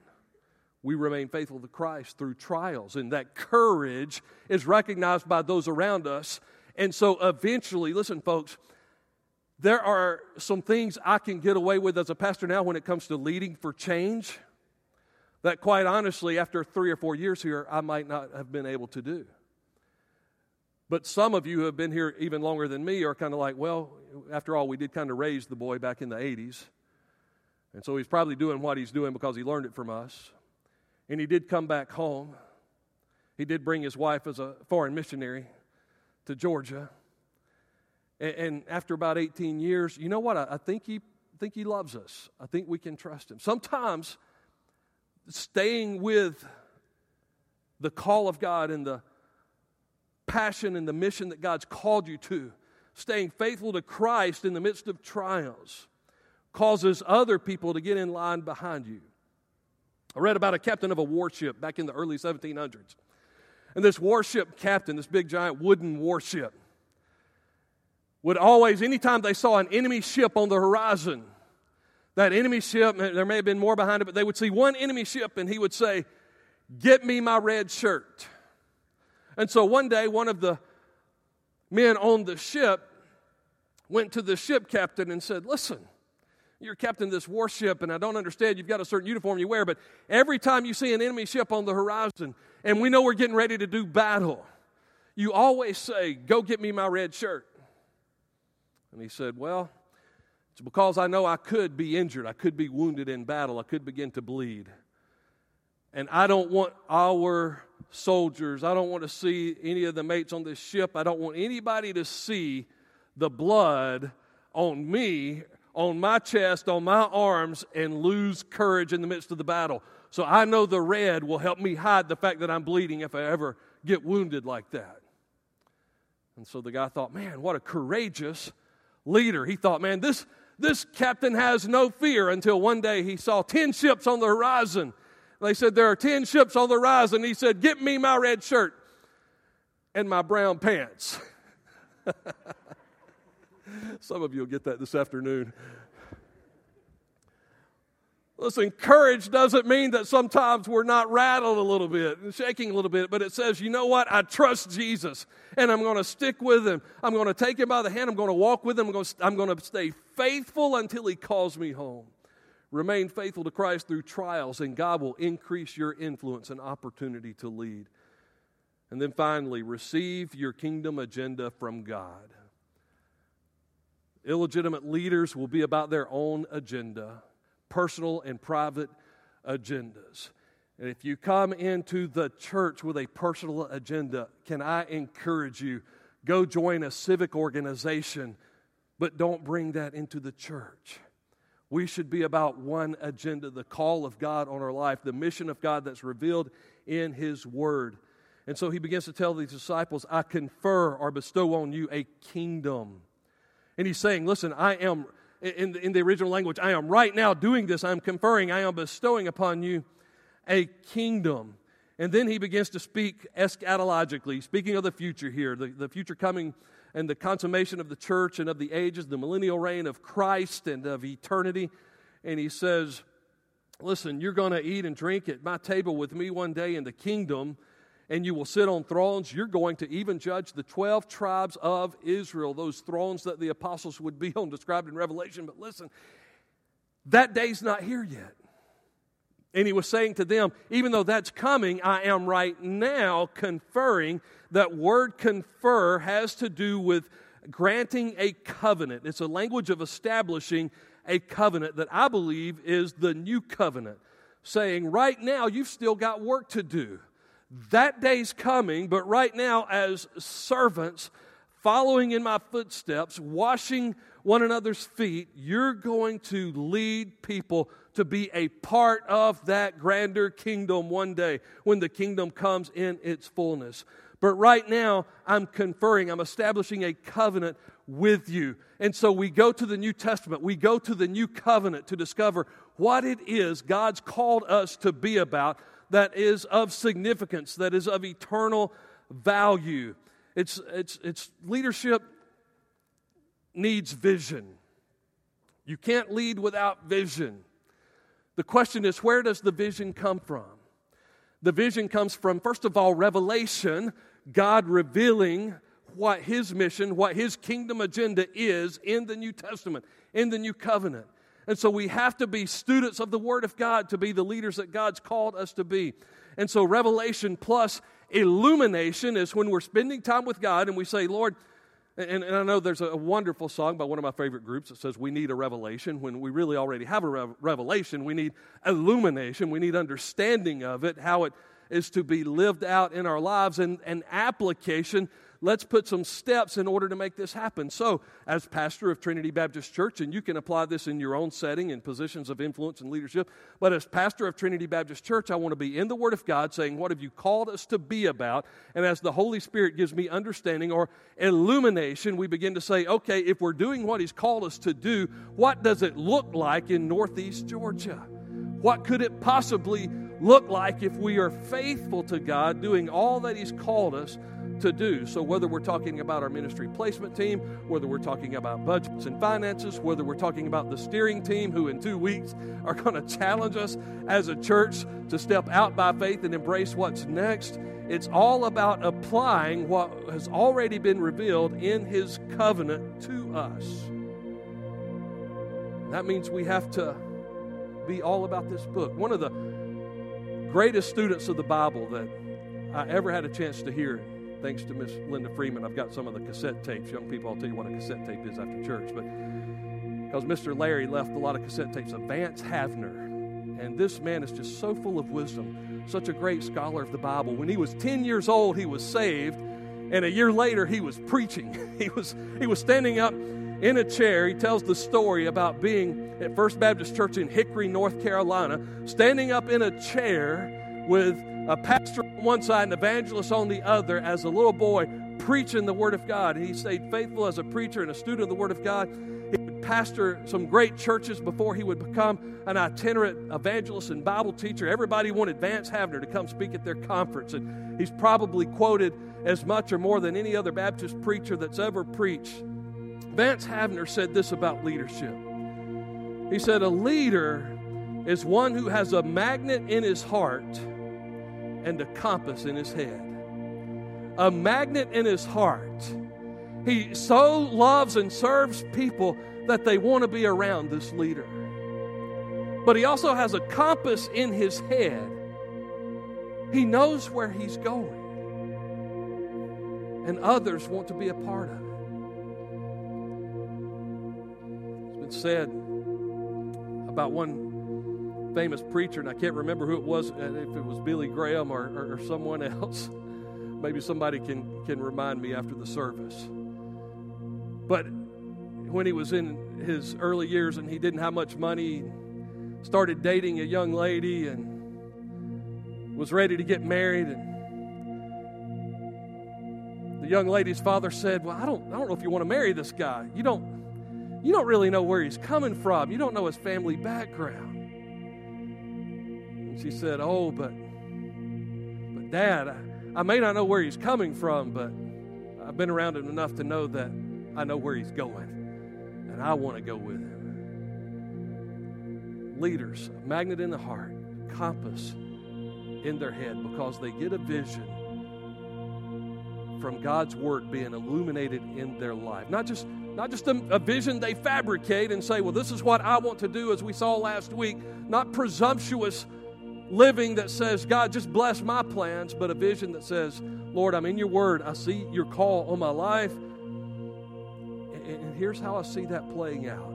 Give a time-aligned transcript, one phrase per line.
[0.84, 2.97] we remain faithful to Christ through trials.
[2.97, 6.41] And that courage is recognized by those around us.
[6.76, 8.58] And so eventually, listen, folks,
[9.58, 12.84] there are some things I can get away with as a pastor now when it
[12.84, 14.38] comes to leading for change
[15.43, 18.88] that, quite honestly, after three or four years here, I might not have been able
[18.88, 19.25] to do.
[20.89, 23.39] But some of you who have been here even longer than me are kind of
[23.39, 23.91] like, well,
[24.32, 26.63] after all, we did kind of raise the boy back in the 80s.
[27.73, 30.32] And so he's probably doing what he's doing because he learned it from us.
[31.10, 32.36] And he did come back home.
[33.38, 35.47] He did bring his wife as a foreign missionary
[36.25, 36.89] to Georgia.
[38.19, 40.38] And, and after about 18 years, you know what?
[40.38, 40.97] I, I think he
[41.34, 42.29] I think he loves us.
[42.39, 43.39] I think we can trust him.
[43.39, 44.17] Sometimes
[45.27, 46.43] staying with
[47.79, 49.01] the call of God and the
[50.25, 52.51] passion and the mission that God's called you to,
[52.93, 55.88] staying faithful to Christ in the midst of trials,
[56.51, 59.01] causes other people to get in line behind you.
[60.15, 62.95] I read about a captain of a warship back in the early 1700s.
[63.75, 66.53] And this warship captain, this big giant wooden warship,
[68.21, 71.23] would always, anytime they saw an enemy ship on the horizon,
[72.15, 74.76] that enemy ship, there may have been more behind it, but they would see one
[74.76, 76.06] enemy ship and he would say,
[76.80, 78.28] Get me my red shirt.
[79.38, 80.60] And so one day, one of the
[81.69, 82.89] men on the ship
[83.89, 85.80] went to the ship captain and said, Listen,
[86.60, 88.58] you're captain of this warship, and I don't understand.
[88.58, 89.78] You've got a certain uniform you wear, but
[90.10, 93.36] every time you see an enemy ship on the horizon, and we know we're getting
[93.36, 94.45] ready to do battle,
[95.15, 97.45] you always say, Go get me my red shirt.
[98.91, 99.69] And he said, Well,
[100.54, 102.26] it's because I know I could be injured.
[102.26, 103.60] I could be wounded in battle.
[103.60, 104.70] I could begin to bleed.
[105.94, 110.34] And I don't want our soldiers, I don't want to see any of the mates
[110.34, 112.66] on this ship, I don't want anybody to see
[113.16, 114.12] the blood
[114.54, 115.44] on me
[115.76, 119.82] on my chest, on my arms, and lose courage in the midst of the battle.
[120.12, 123.16] So I know the red will help me hide the fact that I'm bleeding if
[123.16, 125.00] I ever get wounded like that.
[126.38, 128.52] And so the guy thought, man, what a courageous
[129.06, 129.46] leader.
[129.46, 130.26] He thought, man, this,
[130.60, 134.94] this captain has no fear until one day he saw 10 ships on the horizon.
[135.42, 137.24] They said, There are 10 ships on the horizon.
[137.24, 138.74] He said, Get me my red shirt
[139.94, 141.20] and my brown pants.
[144.00, 145.54] Some of you will get that this afternoon.
[148.38, 152.74] Listen, courage doesn't mean that sometimes we're not rattled a little bit and shaking a
[152.74, 154.12] little bit, but it says, you know what?
[154.12, 156.82] I trust Jesus and I'm going to stick with him.
[157.02, 158.10] I'm going to take him by the hand.
[158.10, 158.88] I'm going to walk with him.
[158.88, 162.08] I'm going to, I'm going to stay faithful until he calls me home.
[162.71, 167.47] Remain faithful to Christ through trials, and God will increase your influence and opportunity to
[167.47, 167.88] lead.
[168.89, 172.34] And then finally, receive your kingdom agenda from God.
[174.26, 177.23] Illegitimate leaders will be about their own agenda
[177.73, 178.89] personal and private
[179.47, 180.30] agendas.
[180.78, 185.82] And if you come into the church with a personal agenda, can I encourage you?
[186.23, 188.38] Go join a civic organization,
[188.99, 190.99] but don't bring that into the church.
[191.69, 195.49] We should be about one agenda the call of God on our life, the mission
[195.49, 196.51] of God that's revealed
[196.86, 197.97] in His Word.
[198.45, 202.03] And so he begins to tell these disciples, I confer or bestow on you a
[202.32, 203.01] kingdom.
[203.77, 205.06] And he's saying, Listen, I am
[205.41, 207.84] in the, in the original language, I am right now doing this.
[207.84, 209.84] I am conferring, I am bestowing upon you
[210.47, 211.56] a kingdom.
[211.99, 216.15] And then he begins to speak eschatologically, speaking of the future here, the, the future
[216.15, 216.53] coming
[216.93, 220.67] and the consummation of the church and of the ages, the millennial reign of Christ
[220.67, 221.69] and of eternity.
[222.23, 223.03] And he says,
[223.82, 226.84] Listen, you're going to eat and drink at my table with me one day in
[226.84, 227.58] the kingdom
[228.10, 229.34] and you will sit on thrones.
[229.34, 233.99] You're going to even judge the 12 tribes of Israel, those thrones that the apostles
[233.99, 235.45] would be on, described in Revelation.
[235.45, 235.89] But listen,
[237.08, 238.36] that day's not here yet.
[239.54, 244.22] And he was saying to them, even though that's coming, I am right now conferring.
[244.52, 247.08] That word confer has to do with
[247.52, 249.06] granting a covenant.
[249.06, 250.72] It's a language of establishing
[251.08, 254.00] a covenant that I believe is the new covenant,
[254.42, 257.00] saying, right now, you've still got work to do.
[257.70, 261.12] That day's coming, but right now, as servants,
[261.62, 268.29] following in my footsteps, washing one another's feet, you're going to lead people to be
[268.34, 273.86] a part of that grander kingdom one day when the kingdom comes in its fullness.
[274.19, 278.56] But right now, I'm conferring, I'm establishing a covenant with you.
[278.79, 281.97] And so we go to the New Testament, we go to the new covenant to
[281.97, 287.73] discover what it is God's called us to be about that is of significance, that
[287.73, 288.73] is of eternal
[289.12, 289.95] value.
[290.36, 292.01] It's, it's, it's leadership
[293.53, 294.56] needs vision.
[295.65, 297.43] You can't lead without vision.
[298.36, 300.46] The question is, where does the vision come from?
[301.41, 303.93] The vision comes from, first of all, revelation,
[304.32, 305.56] God revealing
[305.96, 310.54] what His mission, what His kingdom agenda is in the New Testament, in the New
[310.54, 311.06] Covenant.
[311.46, 314.24] And so we have to be students of the Word of God to be the
[314.24, 315.93] leaders that God's called us to be.
[316.38, 321.08] And so revelation plus illumination is when we're spending time with God and we say,
[321.08, 321.36] Lord,
[321.95, 324.79] and, and I know there's a wonderful song by one of my favorite groups that
[324.79, 328.03] says we need a revelation when we really already have a rev- revelation.
[328.03, 328.34] We need
[328.65, 329.51] illumination.
[329.51, 331.34] We need understanding of it, how it
[331.69, 335.08] is to be lived out in our lives, and, and application
[335.43, 337.69] let's put some steps in order to make this happen.
[337.69, 341.32] So, as pastor of Trinity Baptist Church, and you can apply this in your own
[341.32, 343.29] setting in positions of influence and leadership,
[343.60, 346.25] but as pastor of Trinity Baptist Church, I want to be in the Word of
[346.25, 348.45] God saying, What have you called us to be about?
[348.73, 353.19] And as the Holy Spirit gives me understanding or illumination, we begin to say, Okay,
[353.19, 356.88] if we're doing what He's called us to do, what does it look like in
[356.88, 358.01] Northeast Georgia?
[358.62, 359.89] What could it possibly
[360.23, 364.17] look like if we are faithful to God, doing all that He's called us
[364.62, 365.05] to do.
[365.05, 369.19] So, whether we're talking about our ministry placement team, whether we're talking about budgets and
[369.19, 373.17] finances, whether we're talking about the steering team who in two weeks are going to
[373.17, 377.59] challenge us as a church to step out by faith and embrace what's next,
[377.89, 383.83] it's all about applying what has already been revealed in His covenant to us.
[385.91, 386.95] That means we have to
[387.88, 388.95] be all about this book.
[388.97, 389.29] One of the
[390.54, 392.08] greatest students of the Bible that
[392.76, 394.00] I ever had a chance to hear
[394.44, 396.92] thanks to Miss Linda Freeman, I've got some of the cassette tapes.
[396.92, 398.92] Young people, I'll tell you what a cassette tape is after church.
[398.94, 399.04] But
[400.06, 400.56] because Mr.
[400.56, 403.60] Larry left a lot of cassette tapes of Vance Havner.
[403.60, 407.00] And this man is just so full of wisdom, such a great scholar of the
[407.00, 407.34] Bible.
[407.34, 409.38] When he was 10 years old, he was saved.
[409.91, 411.58] And a year later, he was preaching.
[411.80, 413.16] He was, he was standing up
[413.64, 414.28] in a chair.
[414.28, 419.32] He tells the story about being at First Baptist Church in Hickory, North Carolina, standing
[419.32, 423.99] up in a chair with a pastor on one side and evangelist on the other
[423.99, 424.86] as a little boy
[425.20, 426.36] preaching the Word of God.
[426.36, 428.89] And He stayed faithful as a preacher and a student of the Word of God.
[429.32, 434.34] He would pastor some great churches before he would become an itinerant evangelist and Bible
[434.34, 434.68] teacher.
[434.68, 438.93] Everybody wanted Vance Havner to come speak at their conference, and he's probably quoted
[439.24, 442.43] as much or more than any other Baptist preacher that's ever preached.
[443.16, 445.16] Vance Havner said this about leadership.
[446.32, 447.48] He said, A leader
[448.06, 450.58] is one who has a magnet in his heart
[451.64, 453.02] and a compass in his head.
[454.18, 455.84] A magnet in his heart.
[456.66, 459.18] He so loves and serves people
[459.48, 461.28] that they want to be around this leader.
[462.66, 465.10] But he also has a compass in his head.
[466.54, 468.00] He knows where he's going.
[470.08, 471.72] And others want to be a part of it.
[475.04, 475.49] Been said
[476.88, 480.80] about one famous preacher, and I can't remember who it was, uh, if it was
[480.80, 482.89] Billy Graham or, or, or someone else.
[483.62, 486.28] Maybe somebody can, can remind me after the service.
[487.68, 491.84] But when he was in his early years and he didn't have much money,
[492.62, 497.30] started dating a young lady and was ready to get married and
[500.01, 502.28] the young lady's father said, "Well, I don't I don't know if you want to
[502.28, 503.08] marry this guy.
[503.16, 503.53] You don't
[504.24, 505.91] you don't really know where he's coming from.
[505.91, 507.57] You don't know his family background."
[509.49, 510.51] And she said, "Oh, but
[511.93, 512.55] but dad, I,
[512.95, 514.71] I may not know where he's coming from, but
[515.45, 516.89] I've been around him enough to know that
[517.36, 518.30] I know where he's going,
[519.11, 520.13] and I want to go with him."
[522.39, 523.93] Leaders, magnet in the heart,
[524.30, 524.93] compass
[525.84, 527.63] in their head because they get a vision
[529.61, 532.30] from God's word being illuminated in their life.
[532.30, 535.82] Not just not just a, a, vision they fabricate and say, well, this is what
[535.82, 537.58] I want to do, as we saw last week.
[537.88, 539.06] Not presumptuous
[539.70, 543.86] living that says, God, just bless my plans, but a vision that says, Lord, I'm
[543.86, 544.41] in your word.
[544.41, 546.14] I see your call on my life.
[546.14, 549.74] And, and here's how I see that playing out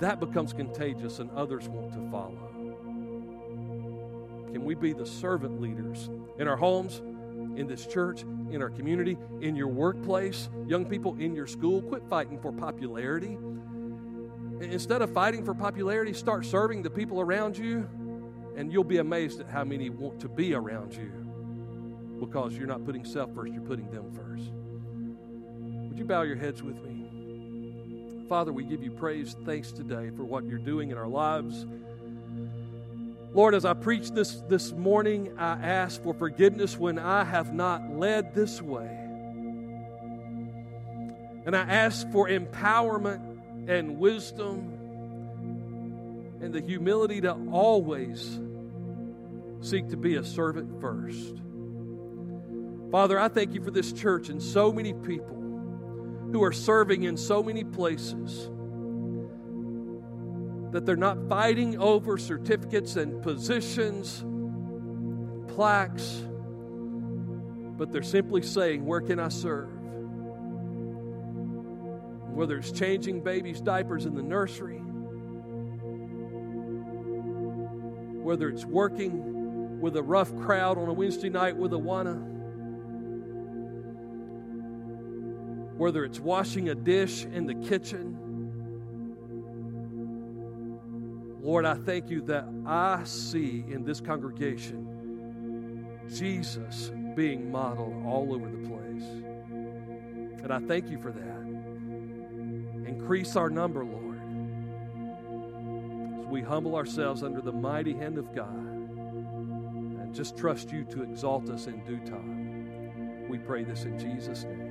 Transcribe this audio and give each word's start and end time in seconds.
that 0.00 0.18
becomes 0.18 0.52
contagious 0.52 1.18
and 1.18 1.30
others 1.32 1.68
want 1.68 1.92
to 1.92 2.10
follow. 2.10 2.38
Can 4.52 4.64
we 4.64 4.74
be 4.74 4.92
the 4.92 5.06
servant 5.06 5.60
leaders 5.60 6.08
in 6.38 6.48
our 6.48 6.56
homes, 6.56 7.02
in 7.56 7.66
this 7.66 7.86
church, 7.86 8.22
in 8.50 8.62
our 8.62 8.70
community, 8.70 9.16
in 9.40 9.56
your 9.56 9.68
workplace, 9.68 10.48
young 10.66 10.84
people 10.84 11.16
in 11.18 11.34
your 11.34 11.46
school? 11.46 11.82
Quit 11.82 12.02
fighting 12.08 12.40
for 12.40 12.52
popularity. 12.52 13.38
Instead 14.60 15.02
of 15.02 15.12
fighting 15.12 15.44
for 15.44 15.54
popularity, 15.54 16.12
start 16.12 16.44
serving 16.44 16.82
the 16.82 16.90
people 16.90 17.20
around 17.20 17.56
you, 17.56 17.88
and 18.56 18.72
you'll 18.72 18.84
be 18.84 18.98
amazed 18.98 19.40
at 19.40 19.48
how 19.48 19.64
many 19.64 19.88
want 19.88 20.20
to 20.20 20.28
be 20.28 20.54
around 20.54 20.94
you 20.94 21.10
because 22.20 22.56
you're 22.56 22.66
not 22.66 22.84
putting 22.84 23.04
self 23.04 23.34
first, 23.34 23.52
you're 23.52 23.62
putting 23.62 23.90
them 23.90 24.12
first. 24.12 24.52
Would 25.88 25.98
you 25.98 26.04
bow 26.04 26.22
your 26.22 26.36
heads 26.36 26.62
with 26.62 26.76
me? 26.76 28.26
Father, 28.28 28.52
we 28.52 28.64
give 28.64 28.82
you 28.82 28.90
praise, 28.90 29.34
thanks 29.44 29.72
today 29.72 30.10
for 30.14 30.24
what 30.24 30.44
you're 30.44 30.58
doing 30.58 30.90
in 30.90 30.98
our 30.98 31.08
lives. 31.08 31.66
Lord, 33.32 33.54
as 33.54 33.64
I 33.64 33.74
preach 33.74 34.10
this 34.10 34.42
this 34.48 34.72
morning, 34.72 35.38
I 35.38 35.52
ask 35.52 36.02
for 36.02 36.12
forgiveness 36.12 36.76
when 36.76 36.98
I 36.98 37.22
have 37.22 37.54
not 37.54 37.88
led 37.96 38.34
this 38.34 38.60
way. 38.60 38.88
And 41.46 41.54
I 41.54 41.60
ask 41.60 42.10
for 42.10 42.28
empowerment 42.28 43.68
and 43.68 43.98
wisdom 43.98 44.76
and 46.40 46.52
the 46.52 46.60
humility 46.60 47.20
to 47.20 47.34
always 47.52 48.40
seek 49.60 49.90
to 49.90 49.96
be 49.96 50.16
a 50.16 50.24
servant 50.24 50.80
first. 50.80 51.34
Father, 52.90 53.18
I 53.18 53.28
thank 53.28 53.54
you 53.54 53.62
for 53.62 53.70
this 53.70 53.92
church 53.92 54.28
and 54.28 54.42
so 54.42 54.72
many 54.72 54.92
people 54.92 55.36
who 56.32 56.42
are 56.42 56.52
serving 56.52 57.04
in 57.04 57.16
so 57.16 57.44
many 57.44 57.62
places 57.62 58.50
that 60.70 60.86
they're 60.86 60.96
not 60.96 61.28
fighting 61.28 61.78
over 61.78 62.16
certificates 62.18 62.96
and 62.96 63.22
positions, 63.22 64.24
plaques, 65.54 66.22
but 67.76 67.90
they're 67.92 68.02
simply 68.02 68.42
saying, 68.42 68.84
Where 68.84 69.00
can 69.00 69.18
I 69.18 69.28
serve? 69.28 69.70
Whether 72.34 72.58
it's 72.58 72.72
changing 72.72 73.22
babies' 73.22 73.60
diapers 73.60 74.06
in 74.06 74.14
the 74.14 74.22
nursery, 74.22 74.78
whether 78.22 78.48
it's 78.48 78.64
working 78.64 79.80
with 79.80 79.96
a 79.96 80.02
rough 80.02 80.34
crowd 80.36 80.78
on 80.78 80.88
a 80.88 80.92
Wednesday 80.92 81.30
night 81.30 81.56
with 81.56 81.72
Awana 81.72 82.30
whether 85.80 86.04
it's 86.04 86.20
washing 86.20 86.68
a 86.68 86.74
dish 86.74 87.24
in 87.24 87.46
the 87.46 87.54
kitchen. 87.54 88.14
Lord, 91.42 91.64
I 91.64 91.74
thank 91.74 92.10
you 92.10 92.20
that 92.22 92.46
I 92.66 93.02
see 93.04 93.64
in 93.66 93.82
this 93.84 94.00
congregation 94.00 95.86
Jesus 96.14 96.92
being 97.14 97.50
modeled 97.50 98.04
all 98.04 98.34
over 98.34 98.48
the 98.48 98.68
place. 98.68 99.04
And 100.42 100.52
I 100.52 100.58
thank 100.60 100.90
you 100.90 101.00
for 101.00 101.12
that. 101.12 102.86
Increase 102.86 103.36
our 103.36 103.48
number, 103.48 103.84
Lord, 103.84 104.20
as 106.20 106.26
we 106.26 106.42
humble 106.42 106.76
ourselves 106.76 107.22
under 107.22 107.40
the 107.40 107.52
mighty 107.52 107.94
hand 107.94 108.18
of 108.18 108.34
God 108.34 108.54
and 108.54 110.14
just 110.14 110.36
trust 110.36 110.70
you 110.72 110.84
to 110.84 111.02
exalt 111.02 111.48
us 111.48 111.66
in 111.66 111.82
due 111.84 112.00
time. 112.00 113.28
We 113.28 113.38
pray 113.38 113.64
this 113.64 113.84
in 113.84 113.98
Jesus' 113.98 114.44
name. 114.44 114.69